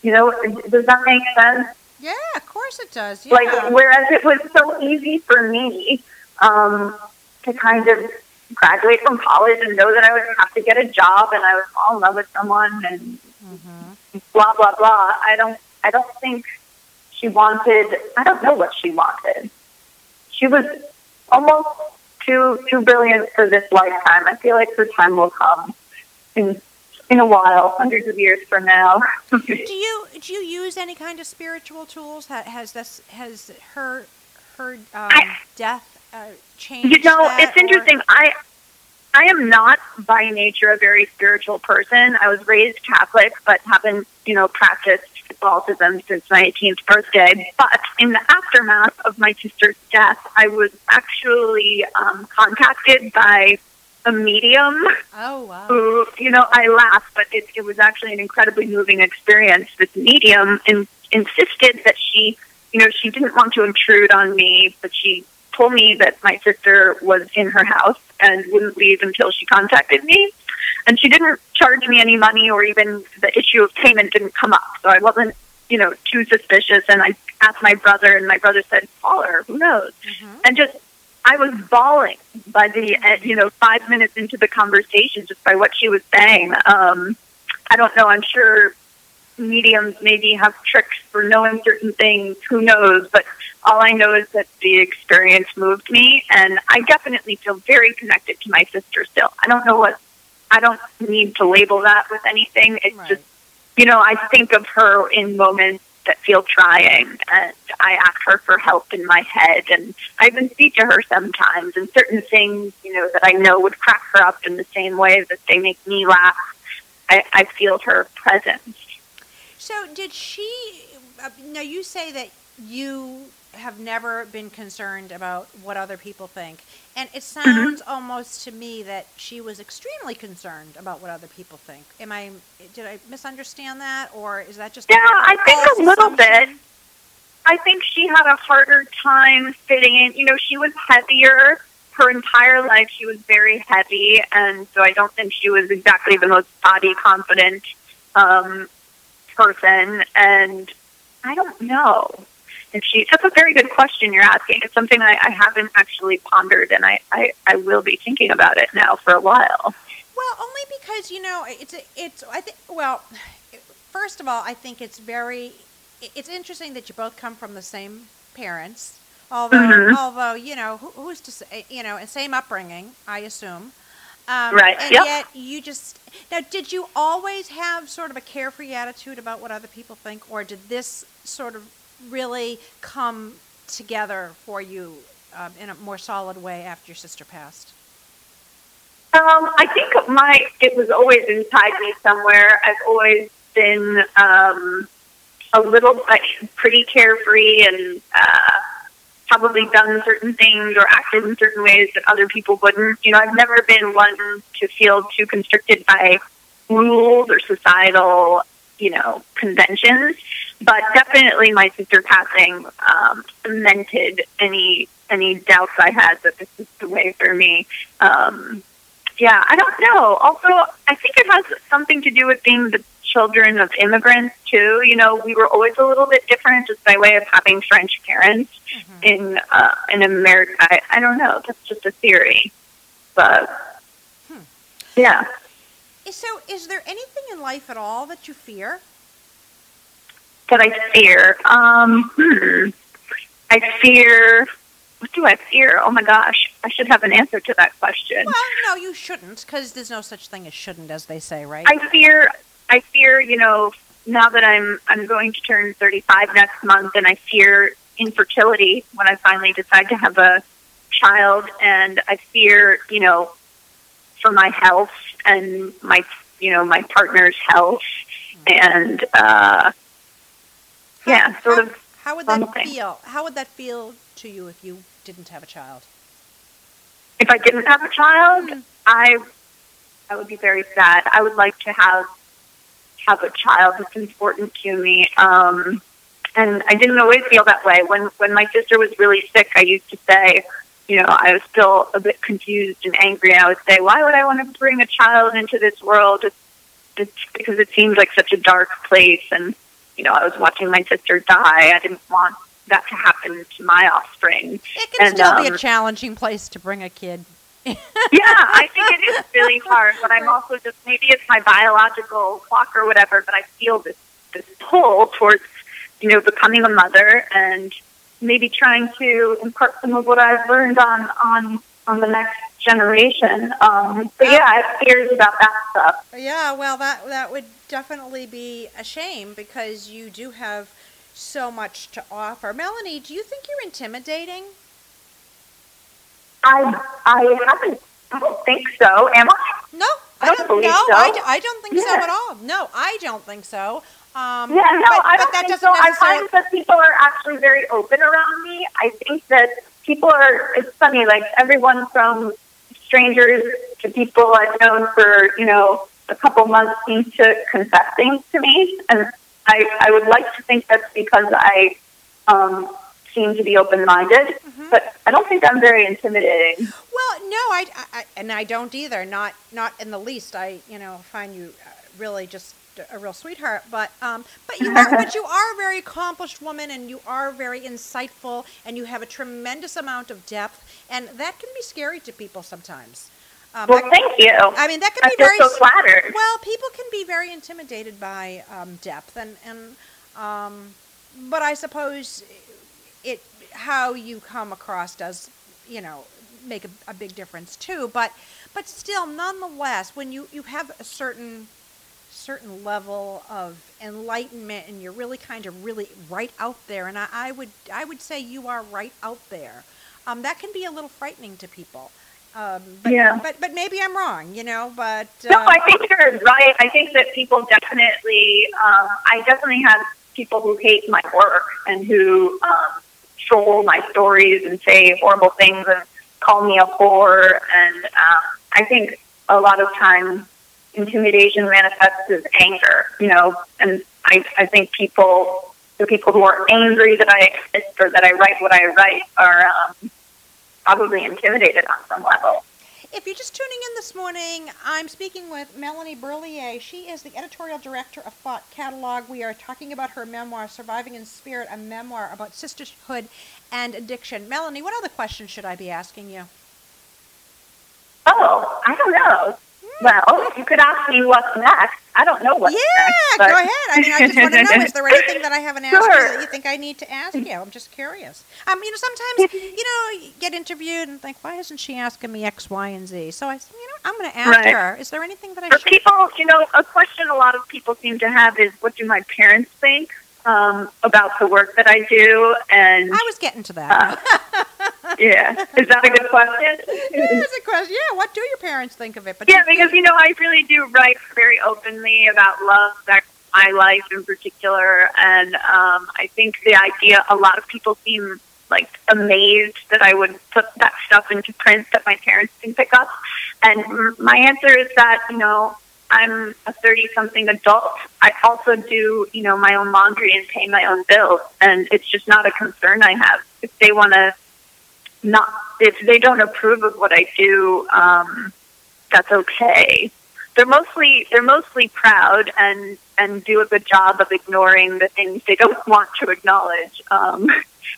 [0.01, 0.31] You know,
[0.69, 1.67] does that make sense?
[1.99, 3.25] Yeah, of course it does.
[3.25, 3.33] Yeah.
[3.33, 6.03] Like, whereas it was so easy for me
[6.41, 6.95] um,
[7.43, 8.11] to kind of
[8.53, 11.55] graduate from college and know that I would have to get a job and I
[11.55, 13.17] would fall in love with someone and
[14.33, 15.13] blah blah blah.
[15.23, 15.59] I don't.
[15.83, 16.45] I don't think
[17.11, 17.87] she wanted.
[18.17, 19.49] I don't know what she wanted.
[20.31, 20.65] She was
[21.31, 21.69] almost
[22.25, 24.27] too too brilliant for this lifetime.
[24.27, 25.73] I feel like her time will come
[26.35, 26.61] in
[27.09, 29.01] in a while, hundreds of years from now.
[29.31, 32.27] do you do you use any kind of spiritual tools?
[32.27, 34.05] Ha- Has this has her
[34.57, 36.85] her um, I- death uh, change?
[36.85, 38.01] You know, it's or- interesting.
[38.09, 38.33] I
[39.13, 42.17] I am not by nature a very spiritual person.
[42.19, 47.51] I was raised Catholic, but haven't you know practiced Catholicism since my 18th birthday.
[47.57, 53.57] But in the aftermath of my sister's death, I was actually um, contacted by
[54.05, 55.67] a medium Oh wow.
[55.67, 59.69] who, you know, I laugh, but it, it was actually an incredibly moving experience.
[59.77, 62.37] This medium in, insisted that she,
[62.71, 66.37] you know, she didn't want to intrude on me, but she told me that my
[66.43, 70.31] sister was in her house and wouldn't leave until she contacted me.
[70.87, 74.53] And she didn't charge me any money or even the issue of payment didn't come
[74.53, 74.61] up.
[74.81, 75.35] So I wasn't,
[75.69, 76.83] you know, too suspicious.
[76.89, 79.91] And I asked my brother, and my brother said, call her, who knows?
[80.43, 80.75] And just
[81.25, 85.55] I was bawling by the uh, you know five minutes into the conversation just by
[85.55, 86.53] what she was saying.
[86.65, 87.15] Um,
[87.69, 88.07] I don't know.
[88.07, 88.73] I'm sure
[89.37, 92.37] mediums maybe have tricks for knowing certain things.
[92.49, 93.07] Who knows?
[93.09, 93.25] But
[93.63, 98.39] all I know is that the experience moved me, and I definitely feel very connected
[98.41, 99.29] to my sister still.
[99.41, 99.99] I don't know what.
[100.53, 102.79] I don't need to label that with anything.
[102.83, 103.09] It's Right.
[103.09, 103.23] just
[103.75, 108.37] you know I think of her in moments that feel trying and I ask her
[108.37, 112.73] for help in my head and I even speak to her sometimes and certain things,
[112.83, 115.59] you know, that I know would crack her up in the same way that they
[115.59, 116.35] make me laugh.
[117.09, 118.75] I, I feel her presence.
[119.57, 120.49] So did she?
[121.23, 122.29] Uh, now you say that
[122.67, 126.63] you have never been concerned about what other people think,
[126.95, 131.57] and it sounds almost to me that she was extremely concerned about what other people
[131.57, 131.83] think.
[131.99, 132.31] Am I?
[132.73, 134.89] Did I misunderstand that, or is that just?
[134.89, 136.49] Yeah, I think a little bit.
[137.45, 140.13] I think she had a harder time fitting in.
[140.13, 141.59] You know, she was heavier
[141.91, 142.89] her entire life.
[142.89, 146.93] She was very heavy, and so I don't think she was exactly the most body
[146.95, 147.63] confident
[148.15, 148.67] um,
[149.35, 150.03] person.
[150.15, 150.71] And
[151.23, 152.25] I don't know
[152.73, 153.05] if she.
[153.09, 154.61] That's a very good question you're asking.
[154.63, 158.57] It's something I, I haven't actually pondered, and I, I I will be thinking about
[158.57, 159.73] it now for a while.
[160.15, 163.03] Well, only because you know it's it's I think well,
[163.91, 165.53] first of all, I think it's very
[166.15, 168.99] it's interesting that you both come from the same parents.
[169.31, 169.95] Although Mhm.
[169.97, 173.71] although you know who, who's to say you know and same upbringing, I assume.
[174.27, 175.03] Um, Right, And yep.
[175.05, 175.99] yet you just
[176.31, 180.29] now did you always have sort of a carefree attitude about what other people think,
[180.31, 181.63] or did this sort of
[182.09, 183.33] really come
[183.67, 184.97] together for you
[185.35, 187.73] um, in a more solid way after your sister passed?
[189.13, 192.59] Um, I think my it was always inside me somewhere.
[192.65, 194.87] I've always been um,
[195.53, 196.23] a little like
[196.55, 198.51] pretty carefree and uh,
[199.27, 202.99] probably done certain things or acted in certain ways that other people wouldn't.
[203.03, 204.15] You know, I've never been one
[204.59, 206.19] to feel too constricted by
[206.69, 208.41] rules or societal,
[208.79, 210.15] you know, conventions.
[210.63, 216.67] But definitely, my sister passing um, cemented any any doubts I had that this is
[216.79, 217.67] the way for me.
[217.99, 218.63] Um,
[219.17, 220.15] yeah, I don't know.
[220.15, 220.47] Also,
[220.87, 224.81] I think it has something to do with being the children of immigrants too.
[224.83, 228.01] You know, we were always a little bit different just by way of having French
[228.03, 228.51] parents
[229.03, 230.55] in uh, in America.
[230.59, 231.41] I, I don't know.
[231.45, 232.51] That's just a theory,
[233.15, 233.49] but
[234.95, 235.25] yeah.
[236.09, 238.81] So, is there anything in life at all that you fear?
[240.49, 241.37] That I fear.
[241.45, 242.69] Um, hmm.
[243.49, 244.47] I fear.
[244.99, 245.81] What do I fear?
[245.83, 248.23] Oh my gosh, I should have an answer to that question.
[248.25, 248.35] Well,
[248.67, 251.65] no, you shouldn't, because there's no such thing as shouldn't, as they say, right?
[251.67, 252.29] I fear.
[252.69, 253.19] I fear.
[253.19, 253.71] You know,
[254.05, 259.07] now that I'm I'm going to turn 35 next month, and I fear infertility when
[259.07, 260.43] I finally decide to have a
[260.89, 263.31] child, and I fear, you know,
[264.21, 264.91] for my health
[265.25, 266.03] and my,
[266.39, 267.81] you know, my partner's health,
[268.47, 269.71] and uh,
[271.05, 271.77] yeah, sort of.
[272.03, 272.67] How would that something.
[272.67, 272.99] feel?
[273.03, 275.83] How would that feel to you if you didn't have a child?
[277.19, 279.17] If I didn't have a child, I
[280.09, 281.03] I would be very sad.
[281.11, 282.05] I would like to have
[283.07, 283.75] have a child.
[283.79, 285.07] It's important to me.
[285.17, 285.81] Um,
[286.35, 287.83] and I didn't always feel that way.
[287.83, 290.43] When when my sister was really sick, I used to say,
[290.87, 293.33] you know, I was still a bit confused and angry.
[293.33, 296.25] I would say, why would I want to bring a child into this world?
[296.97, 299.23] It's because it seems like such a dark place.
[299.31, 299.55] And
[299.97, 301.75] you know, I was watching my sister die.
[301.75, 302.35] I didn't want
[302.67, 304.55] that to happen to my offspring.
[304.75, 307.25] It can And, still be a um, challenging place to bring a kid.
[307.65, 312.39] yeah, I think it is really hard, but I'm also just maybe it's my biological
[312.49, 313.95] clock or whatever, but I feel this
[314.33, 315.43] this pull towards
[316.01, 317.73] you know becoming a mother and
[318.19, 323.53] maybe trying to impart some of what I've learned on on on the next generation.
[323.61, 326.09] Um, but yeah, I have fears about that stuff.
[326.17, 330.69] Yeah, well, that that would definitely be a shame because you do have
[331.13, 332.53] so much to offer.
[332.53, 334.43] Melanie, do you think you're intimidating?
[336.43, 337.81] I I haven't.
[338.11, 339.09] I don't think so.
[339.13, 339.61] Am I?
[339.73, 339.85] No,
[340.21, 340.47] I, I don't don't.
[340.47, 340.93] believe no, so.
[340.93, 342.35] I, I don't think so at all.
[342.43, 343.83] No, I don't think so.
[344.15, 345.73] Um, Yeah, no, but, I don't that think so.
[345.73, 346.27] I necessarily.
[346.27, 348.67] find that people are actually very open around me.
[348.79, 349.49] I think that
[349.83, 350.53] people are.
[350.55, 352.33] It's funny, like everyone from
[352.97, 353.43] strangers
[353.79, 358.39] to people I've known for you know a couple months seem to confess things to
[358.39, 359.09] me, and
[359.47, 361.75] I I would like to think that's because I
[362.27, 362.69] um,
[363.13, 364.69] seem to be open minded, Mm-hmm.
[364.69, 366.67] but I don't think I'm very intimidating.
[366.97, 369.03] Well, no, I, I, I- and I don't either.
[369.03, 370.35] Not, not in the least.
[370.35, 372.53] I, you know, find you uh, really just
[372.91, 373.63] a real sweetheart.
[373.71, 377.31] But, um, but you are, but you are a very accomplished woman, and you are
[377.31, 380.59] very insightful, and you have a tremendous amount of depth,
[380.93, 383.09] and that can be scary to people sometimes.
[383.55, 384.31] Um, Well, that- thank you.
[384.31, 386.13] I mean, that can I be very so flattered.
[386.13, 389.75] Well, people can be very intimidated by um, depth, and and
[390.15, 390.73] um,
[391.29, 392.23] but I suppose
[393.03, 393.21] it
[393.51, 395.29] how you come across does
[395.67, 396.05] you know
[396.45, 397.89] make a, a big difference too.
[397.93, 398.11] But
[398.53, 401.47] but still, nonetheless, when you you have a certain
[402.11, 407.07] certain level of enlightenment and you're really kind of really right out there and I,
[407.11, 409.63] I would I would say you are right out there
[410.07, 411.91] um, that can be a little frightening to people
[412.35, 413.19] um, but, Yeah.
[413.21, 416.55] but but maybe I'm wrong you know but No, uh, I think you're right.
[416.59, 419.81] I think that people definitely, um, I definitely have
[420.15, 422.81] people who hate my work and who um,
[423.17, 425.83] troll my stories and say horrible things and
[426.19, 427.39] call me a whore.
[427.55, 428.21] And um,
[428.53, 428.99] I think
[429.29, 430.25] a lot of times
[430.73, 436.45] intimidation manifests as anger, you know, and I, I think people, the people who are
[436.49, 439.91] angry that I exist or that I write what I write are um,
[440.63, 442.43] probably intimidated on some level.
[442.95, 446.61] If you're just tuning in this morning, I'm speaking with Melanie Berliet.
[446.61, 449.09] She is the editorial director of Thought Catalog.
[449.09, 453.07] We are talking about her memoir, Surviving in Spirit, a memoir about sisterhood
[453.51, 454.29] and addiction.
[454.29, 456.25] Melanie, what other questions should I be asking you?
[458.05, 459.37] Oh, I don't know.
[459.81, 461.79] Well, you could ask me what's next.
[461.95, 463.17] I don't know what's yeah, next.
[463.17, 463.49] but- go ahead.
[463.71, 465.89] I mean, I just want to know: is there anything that I haven't asked you
[465.91, 467.31] that you think I need to ask you?
[467.31, 468.23] I'm just curious.
[468.47, 472.11] Um, you know, sometimes you know, you get interviewed and think, why isn't she asking
[472.11, 473.11] me X, Y, and Z?
[473.11, 474.53] So I, said, you know, I'm going to ask Right.
[474.53, 474.75] her.
[474.79, 475.67] Is there anything that I For should?
[475.69, 478.85] people, you know, a question a lot of people seem to have is, what do
[478.85, 479.93] my parents think
[480.25, 482.35] um, about the work that I do?
[482.49, 484.47] And I was getting to that.
[484.99, 486.57] yeah, is that a good question?
[486.91, 487.75] yeah, that's a question.
[487.75, 489.19] Yeah, what do your parents think of it?
[489.19, 493.03] But Yeah, because you know, I really do write very openly about love, that
[493.35, 497.03] my life in particular, and um, I think the idea.
[497.09, 498.19] A lot of people seem
[498.49, 502.73] like amazed that I would put that stuff into print that my parents can pick
[502.73, 502.89] up,
[503.41, 505.57] and my answer is that you know.
[505.91, 507.71] I'm a 30 something adult.
[508.01, 511.21] I also do, you know, my own laundry and pay my own bills.
[511.39, 513.19] And it's just not a concern I have.
[513.43, 514.15] If they want to
[515.03, 518.33] not, if they don't approve of what I do, um,
[518.91, 519.91] that's okay.
[520.35, 525.21] They're mostly they're mostly proud and and do a good job of ignoring the things
[525.27, 526.81] they don't want to acknowledge.
[526.91, 527.27] Um,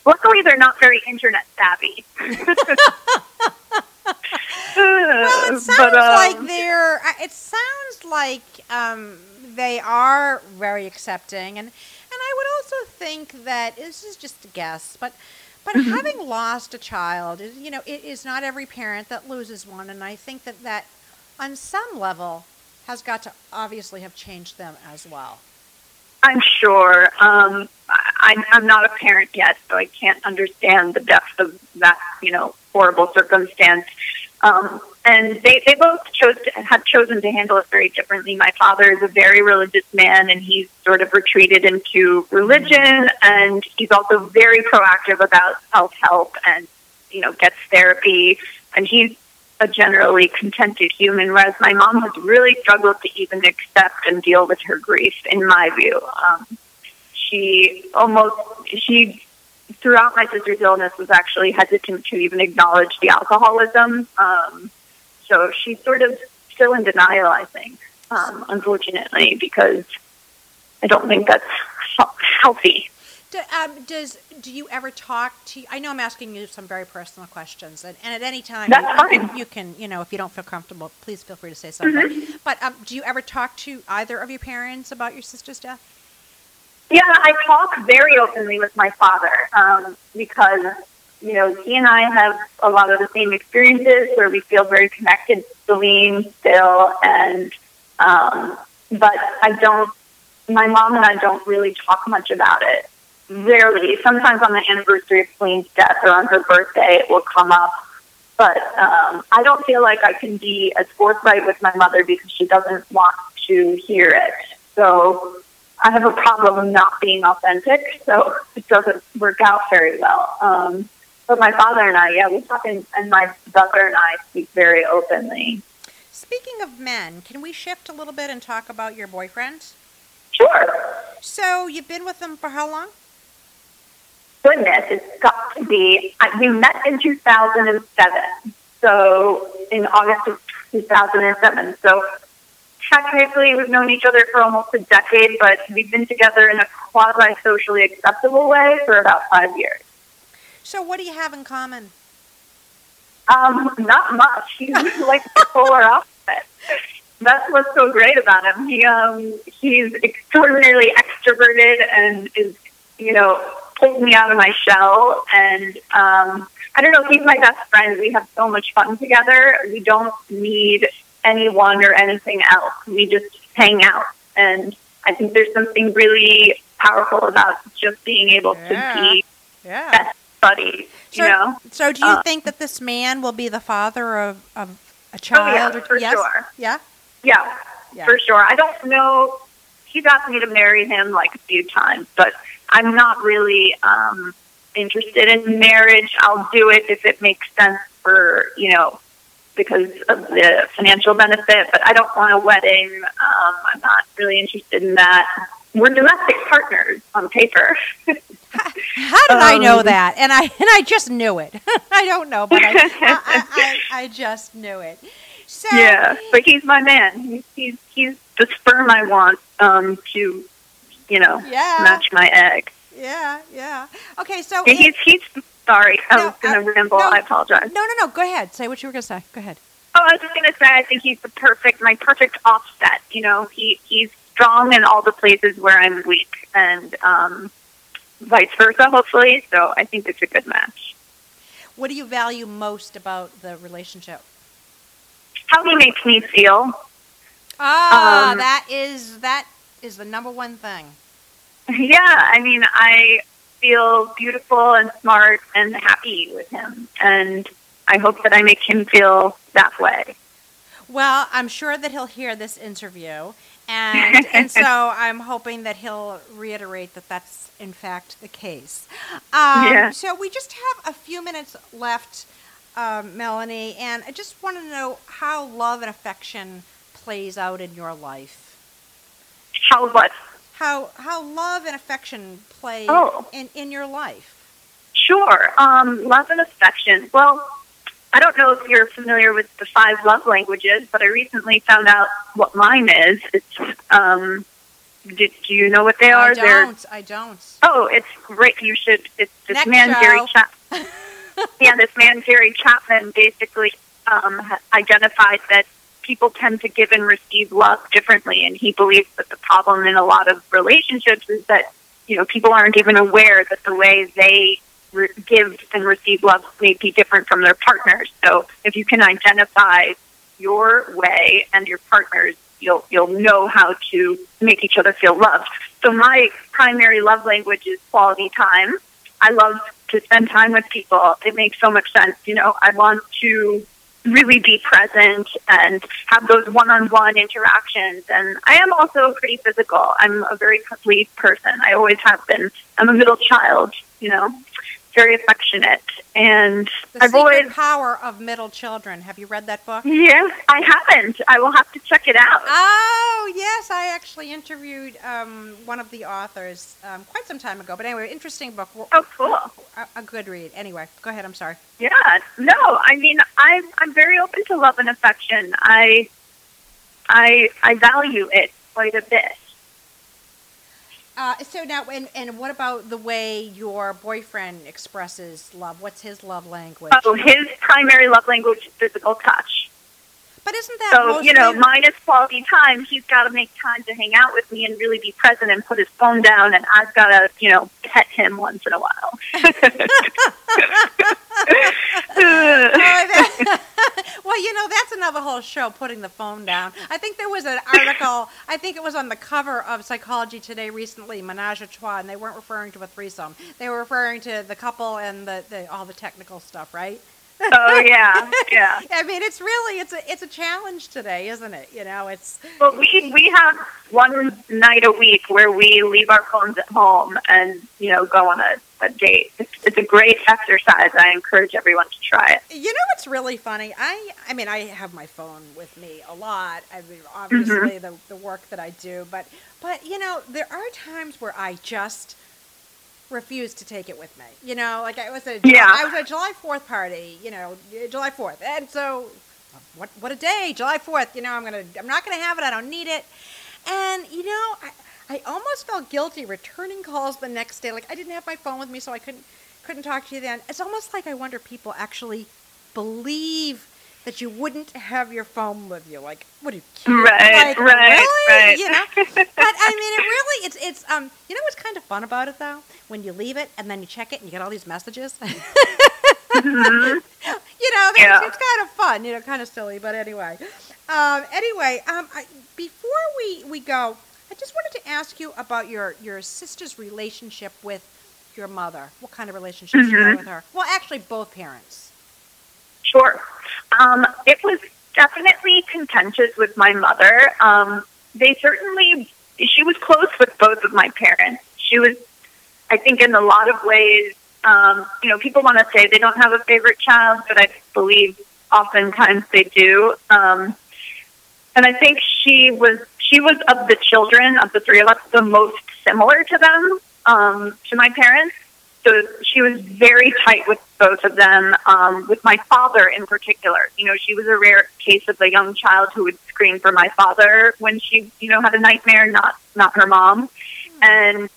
[0.06, 2.06] luckily, they're not very internet savvy.
[4.76, 6.98] well, it sounds But, um, like they're.
[6.98, 9.20] uh, It sounds like um,
[9.56, 14.48] they are very accepting, and and I would also think that this is just a
[14.50, 15.14] guess, but
[15.66, 15.92] but Mm-hmm.
[15.92, 19.90] having lost a child, is- you know, it is not every parent that loses one,
[19.90, 20.86] and I think that that
[21.40, 22.46] on some level
[22.88, 25.40] has got to obviously have changed them as well.
[26.24, 27.06] I'm sure.
[27.20, 32.00] Um, I, I'm not a parent yet, so I can't understand the depth of that,
[32.22, 33.86] you know, horrible circumstance.
[34.42, 38.36] Um, and they, they both chose to, have chosen to handle it very differently.
[38.36, 43.64] My father is a very religious man, and he's sort of retreated into religion, and
[43.78, 46.68] he's also very proactive about self help and,
[47.12, 48.40] you know, gets therapy.
[48.76, 49.16] And he's
[49.60, 54.48] a generally contented human, whereas my mom has really struggled to even accept and deal
[54.48, 56.02] with her grief, in my view.
[56.28, 56.58] Um,
[57.14, 58.36] she almost,
[58.68, 59.24] she,
[59.74, 64.08] throughout my sister's illness, was actually hesitant to even acknowledge the alcoholism.
[64.18, 64.70] Um,
[65.28, 66.18] so she's sort of
[66.52, 67.80] still in denial, I think,
[68.12, 69.86] um, unfortunately, because
[70.84, 71.44] I don't think that's
[72.42, 72.90] healthy.
[73.32, 75.64] Do, um, does do you ever talk to?
[75.70, 79.12] I know I'm asking you some very personal questions, and, and at any time That's
[79.12, 81.56] you, you you can, you know, if you don't feel comfortable, please feel free to
[81.56, 82.28] say something.
[82.44, 85.95] But um, do you ever talk to either of your parents about your sister's death?
[86.92, 90.66] Yeah, I talk very openly with my father um, because,
[91.22, 94.64] you know, he and I have a lot of the same experiences where we feel
[94.66, 97.52] very connected, to Celine still, and
[98.00, 98.58] um,
[98.92, 99.90] but I don't.
[100.48, 102.86] My mom and I don't really talk much about it.
[103.30, 103.98] rarely.
[104.04, 107.72] Sometimes on the anniversary of Celine's death or on her birthday, it will come up.
[108.38, 112.32] But um, I don't feel like I can be as forthright with my mother because
[112.32, 113.16] she doesn't want
[113.48, 114.34] to hear it.
[114.76, 115.42] So
[115.84, 120.38] I have a problem of not being authentic, so it doesn't work out very well.
[120.42, 120.90] Um,
[121.28, 124.50] but my father and I, yeah, we talk, and, and my brother and I speak
[124.50, 125.62] very openly.
[126.12, 129.66] Speaking of men, can we shift a little bit and talk about your boyfriend?
[130.32, 130.68] Sure.
[131.22, 132.90] So you've been with him for how long?
[134.44, 136.14] Goodness, it's got to be.
[136.20, 141.76] I, we met in 2007, so in August of 2007.
[141.82, 142.06] So
[142.92, 146.66] technically, we've known each other for almost a decade, but we've been together in a
[146.92, 149.82] quasi socially acceptable way for about five years.
[150.64, 151.92] So what do you have in common?
[153.28, 154.56] Um, not much.
[154.58, 154.70] He's
[155.00, 156.46] like the polar opposite.
[157.22, 158.68] That's what's so great about him.
[158.68, 162.56] He um he's extraordinarily extroverted and is
[163.00, 163.42] you know
[163.76, 167.06] pulls me out of my shell and um I don't know.
[167.10, 168.00] He's my best friend.
[168.00, 169.58] We have so much fun together.
[169.68, 170.90] We don't need
[171.26, 172.74] anyone or anything else.
[172.88, 174.06] We just hang out,
[174.36, 178.70] and I think there's something really powerful about just being able Yeah.
[178.94, 179.26] to be
[179.64, 179.92] Yeah.
[179.92, 180.88] best buddies.
[181.12, 181.58] So, you know.
[181.72, 184.70] so do you Uh, think that this man will be the father of, of
[185.14, 185.74] a Oh, child?
[185.74, 186.14] yeah, or for yes?
[186.14, 186.48] sure.
[186.58, 186.78] Yeah.
[187.24, 187.58] Yeah,
[187.94, 188.06] Yeah.
[188.06, 188.46] for sure.
[188.48, 189.40] I don't know.
[189.86, 192.34] He's asked me to marry him like a few times, but
[192.70, 194.36] I'm not really um,
[194.76, 196.14] interested in marriage.
[196.20, 199.00] I'll do it if it makes sense for you know
[199.56, 201.68] because of the financial benefit.
[201.72, 203.02] But I don't want a wedding.
[203.04, 205.48] Um, I'm not really interested in that.
[205.74, 207.78] We're domestic partners on paper.
[208.96, 210.16] How did I know Um, that?
[210.18, 211.54] And I and I just knew it.
[211.92, 213.20] I don't know, but I, I,
[213.52, 215.00] I, I, just knew it.
[215.48, 217.20] So yeah, but he's my man.
[217.20, 220.44] He's he's, he's the sperm I want um, to,
[221.10, 221.80] you know, Yeah.
[221.82, 222.72] match my egg.
[222.98, 223.88] yeah, yeah.
[224.20, 225.22] Okay, so he's he's
[225.66, 226.00] sorry.
[226.10, 227.00] I No, was gonna ramble.
[227.00, 227.10] no.
[227.10, 227.72] I apologize.
[227.74, 228.08] no, no, no.
[228.08, 228.54] Go ahead.
[228.54, 229.24] Say what you were going to say.
[229.34, 229.58] Go ahead.
[229.96, 233.02] Oh, I was just gonna say I think he's the perfect my perfect offset.
[233.12, 237.50] You know, he he's strong in all the places where I'm weak, and um,
[238.20, 238.90] vice versa.
[238.90, 240.96] Hopefully, so I think it's a good match.
[241.78, 244.22] What do you value most about the relationship?
[245.48, 246.74] How he makes me feel.
[247.60, 249.46] Ah, Um, that is that
[249.82, 250.88] is the number one thing.
[251.70, 253.22] Yeah, I mean, I
[253.66, 257.48] feel beautiful and smart and happy with him, and
[257.88, 260.16] I hope that I make him feel that way.
[260.88, 263.34] Well, I'm sure that he'll hear this interview,
[263.68, 268.88] and and so I'm hoping that he'll reiterate that that's in fact the case.
[269.14, 269.90] Um, Yeah.
[269.90, 272.28] So we just have a few minutes left,
[272.78, 276.62] um, Melanie, and I just want to know how love and affection
[276.94, 278.56] plays out in your life.
[279.70, 280.12] How what?
[280.56, 283.28] How how love and affection play Oh.
[283.32, 284.32] in in your life.
[284.94, 285.54] Sure.
[285.58, 287.10] Um, love and affection.
[287.14, 287.46] Well,
[288.14, 291.88] I don't know if you're familiar with the five love languages, but I recently found
[291.88, 293.20] out what mine is.
[293.34, 293.58] It's
[293.92, 294.46] um,
[295.06, 296.32] do, do you know what they are?
[296.32, 296.86] I They're don't.
[296.92, 297.40] I don't.
[297.64, 298.62] oh, it's great.
[298.62, 299.08] You should.
[299.18, 300.00] It's this Next man show.
[300.02, 300.56] Gary Chap.
[301.62, 303.74] yeah, this man Gary Chapman basically
[304.08, 304.42] um,
[304.74, 305.66] identified that
[306.06, 309.96] people tend to give and receive love differently, and he believes that the problem in
[309.96, 311.74] a lot of relationships is that
[312.08, 314.60] you know people aren't even aware that the way they
[314.94, 318.12] re- give and receive love may be different from their partners.
[318.24, 319.94] So if you can identify
[320.38, 325.48] your way and your partners, you'll you'll know how to make each other feel loved.
[325.82, 328.76] So my primary love language is quality time.
[329.22, 331.16] I love to spend time with people.
[331.26, 332.16] It makes so much sense.
[332.26, 333.66] You know, I want to
[334.06, 338.04] really be present and have those one-on-one interactions.
[338.10, 339.94] And I am also pretty physical.
[340.00, 341.52] I'm a very cuddly person.
[341.64, 342.52] I always have been.
[342.78, 344.30] I'm a middle child, you know,
[344.96, 345.82] very affectionate.
[346.16, 349.02] And The I've always, Power of Middle Children.
[349.02, 349.84] Have you read that book?
[349.86, 351.20] yeah, I haven't.
[351.28, 352.42] I will have to check it out.
[352.48, 353.70] Oh, yes.
[353.70, 357.76] I actually interviewed um, one of the authors um, quite some time ago.
[357.76, 358.70] But anyway, interesting book.
[358.94, 359.38] Oh, cool.
[359.78, 360.52] A, a good read.
[360.56, 361.26] Anyway, go ahead.
[361.26, 361.56] I'm sorry.
[361.80, 361.90] Yeah,
[362.38, 365.54] no, I mean, I'm I'm very open to love and affection.
[365.60, 366.08] I
[367.10, 369.34] I I value it quite a bit.
[371.18, 375.82] Uh, so now, and, and what about the way your boyfriend expresses love?
[375.82, 376.92] What's his love language?
[377.06, 379.65] Oh, his primary love language is physical touch.
[380.46, 382.86] But isn't that So mostly, you know, minus quality time.
[382.86, 385.66] He's got to make time to hang out with me and really be present and
[385.66, 388.80] put his phone down, and I've got to you know pet him once in a
[388.80, 389.20] while.
[392.18, 393.58] Oh, well,
[394.24, 396.74] Well, you know, that's another whole show, putting the phone down.
[396.90, 400.40] I think there was an article, I think it was on the cover of Psychology
[400.40, 403.36] Today recently, Menage a Trois, and they weren't referring to a threesome.
[403.60, 407.00] They were referring to the couple and the, the all the technical stuff, right?
[407.42, 408.82] Oh yeah, yeah.
[408.92, 411.70] I mean, it's really it's a it's a challenge today, isn't it?
[411.74, 413.58] You know, it's But we we have
[413.92, 418.30] one night a week where we leave our phones at home and you know go
[418.30, 419.32] on a, a date.
[419.38, 420.92] It's, it's a great exercise.
[420.98, 422.56] I encourage everyone to try it.
[422.56, 423.74] You know what's really funny?
[423.78, 426.64] I I mean I have my phone with me a lot.
[426.74, 427.20] I mean mm-hmm.
[427.22, 429.28] obviously the the work that I do, but
[429.62, 432.16] but you know there are times where I just
[433.10, 434.26] refuse to take it with me.
[434.44, 435.68] You know, like I was a Yeah.
[435.70, 437.18] I was at a July Fourth party.
[437.24, 437.58] You know,
[437.90, 439.08] July Fourth, and so
[439.76, 441.16] what what a day, July Fourth.
[441.16, 442.44] You know, I'm gonna I'm not gonna have it.
[442.44, 443.06] I don't need it.
[443.68, 444.72] And you know, I
[445.10, 447.72] I almost felt guilty returning calls the next day.
[447.72, 449.24] Like I didn't have my phone with me, so I couldn't
[449.64, 450.42] couldn't talk to you then.
[450.50, 452.28] It's almost like I wonder people actually
[452.74, 453.68] believe
[454.06, 456.00] that you wouldn't have your phone with you.
[456.00, 457.02] Like, what are you kidding?
[457.04, 458.30] Right, like, right, really?
[458.30, 458.58] right.
[458.58, 461.12] You know, but I mean, it really it's it's um.
[461.28, 462.60] You know what's kind of fun about it though?
[462.88, 465.18] When you leave it and then you check it and you get all these messages.
[466.36, 467.02] Mhm.
[467.62, 468.20] you know, Yeah.
[468.24, 469.06] it's kind of fun.
[469.06, 470.38] You know, kind of silly, but anyway.
[470.90, 472.26] Um, anyway, um, I,
[472.58, 473.96] before we, we go,
[474.30, 477.84] I just wanted to ask you about your your sister's relationship with
[478.36, 478.90] your mother.
[479.00, 480.04] What kind of relationship you Mhm.
[480.10, 480.44] have with her?
[480.54, 481.85] Well, actually, both parents.
[482.86, 483.22] Sure.
[483.80, 484.60] Um, it was
[484.94, 487.32] definitely contentious with my mother.
[487.42, 487.84] Um,
[488.14, 491.44] they certainly, she was close with both of my parents.
[491.58, 491.98] She was,
[492.70, 494.14] I think, in a lot of ways,
[494.46, 497.48] um, you know, people want to say they don't have a favorite child, but I
[497.74, 498.20] believe
[498.52, 499.96] oftentimes they do.
[500.10, 500.56] Um,
[501.56, 505.00] and I think she was, she was of the children of the three of us
[505.12, 508.36] the most similar to them, um, to my parents.
[508.86, 511.56] So she was very tight with both of them.
[511.66, 515.32] Um, with my father in particular, you know, she was a rare case of a
[515.32, 519.12] young child who would scream for my father when she, you know, had a nightmare,
[519.12, 520.30] not not her mom.
[520.84, 521.30] And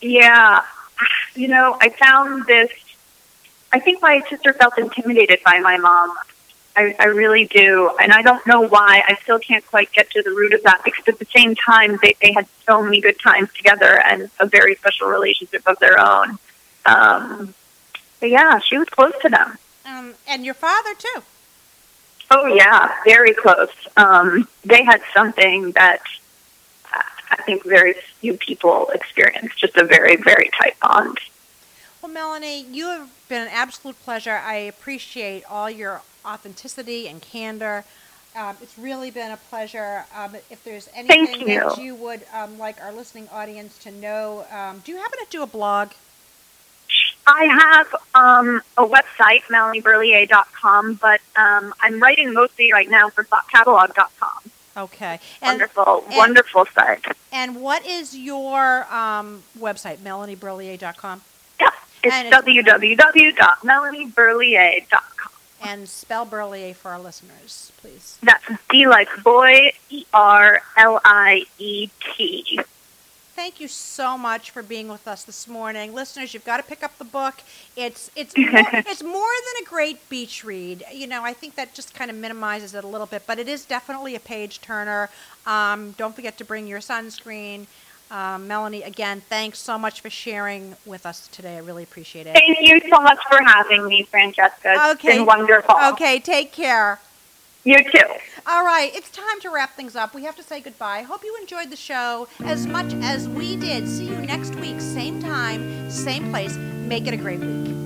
[0.00, 0.62] yeah,
[1.34, 2.70] you know, I found this.
[3.70, 6.14] I think my sister felt intimidated by my mom.
[6.76, 9.02] I, I really do, and I don't know why.
[9.06, 11.98] I still can't quite get to the root of that because at the same time,
[12.02, 16.00] they, they had so many good times together and a very special relationship of their
[16.00, 16.38] own.
[16.86, 17.54] Um,
[18.20, 19.58] but yeah, she was close to them.
[19.86, 21.22] Um, and your father too.
[22.30, 23.70] Oh yeah, very close.
[23.96, 26.02] Um, they had something that
[27.30, 29.54] I think very few people experience.
[29.56, 31.18] Just a very, very tight bond.
[32.00, 34.40] Well, Melanie, you have been an absolute pleasure.
[34.44, 37.84] I appreciate all your authenticity and candor.
[38.36, 40.04] Um, it's really been a pleasure.
[40.16, 41.84] Um, if there's anything that you.
[41.84, 45.42] you would um, like our listening audience to know, um, do you happen to do
[45.42, 45.92] a blog?
[47.26, 54.50] I have um, a website, melanieberliet.com, but um, I'm writing mostly right now for thoughtcatalog.com.
[54.76, 55.20] Okay.
[55.40, 57.04] And, Wonderful, and- wonderful site.
[57.32, 61.22] And what is your um, website, melanieberliet.com?
[61.60, 61.70] Yeah,
[62.02, 65.30] it's And www.melanieberliet.com.
[65.66, 68.18] And spell Berliet for our listeners, please.
[68.22, 72.60] That's D like boy, E R L I E T.
[73.34, 76.32] Thank you so much for being with us this morning, listeners.
[76.34, 77.34] You've got to pick up the book.
[77.76, 78.52] It's it's more,
[78.86, 80.84] it's more than a great beach read.
[80.92, 83.48] You know, I think that just kind of minimizes it a little bit, but it
[83.48, 85.10] is definitely a page turner.
[85.46, 87.66] Um, don't forget to bring your sunscreen.
[88.10, 91.56] Um, Melanie, again, thanks so much for sharing with us today.
[91.56, 92.34] I really appreciate it.
[92.34, 94.74] Thank you so much for having me, Francesca.
[94.74, 95.16] It's Okay.
[95.16, 95.74] been wonderful.
[95.86, 97.00] Okay, take care.
[97.64, 98.33] You too.
[98.46, 100.14] All right, it's time to wrap things up.
[100.14, 101.00] We have to say goodbye.
[101.00, 103.88] Hope you enjoyed the show as much as we did.
[103.88, 106.54] See you next week, same time, same place.
[106.56, 107.83] Make it a great week.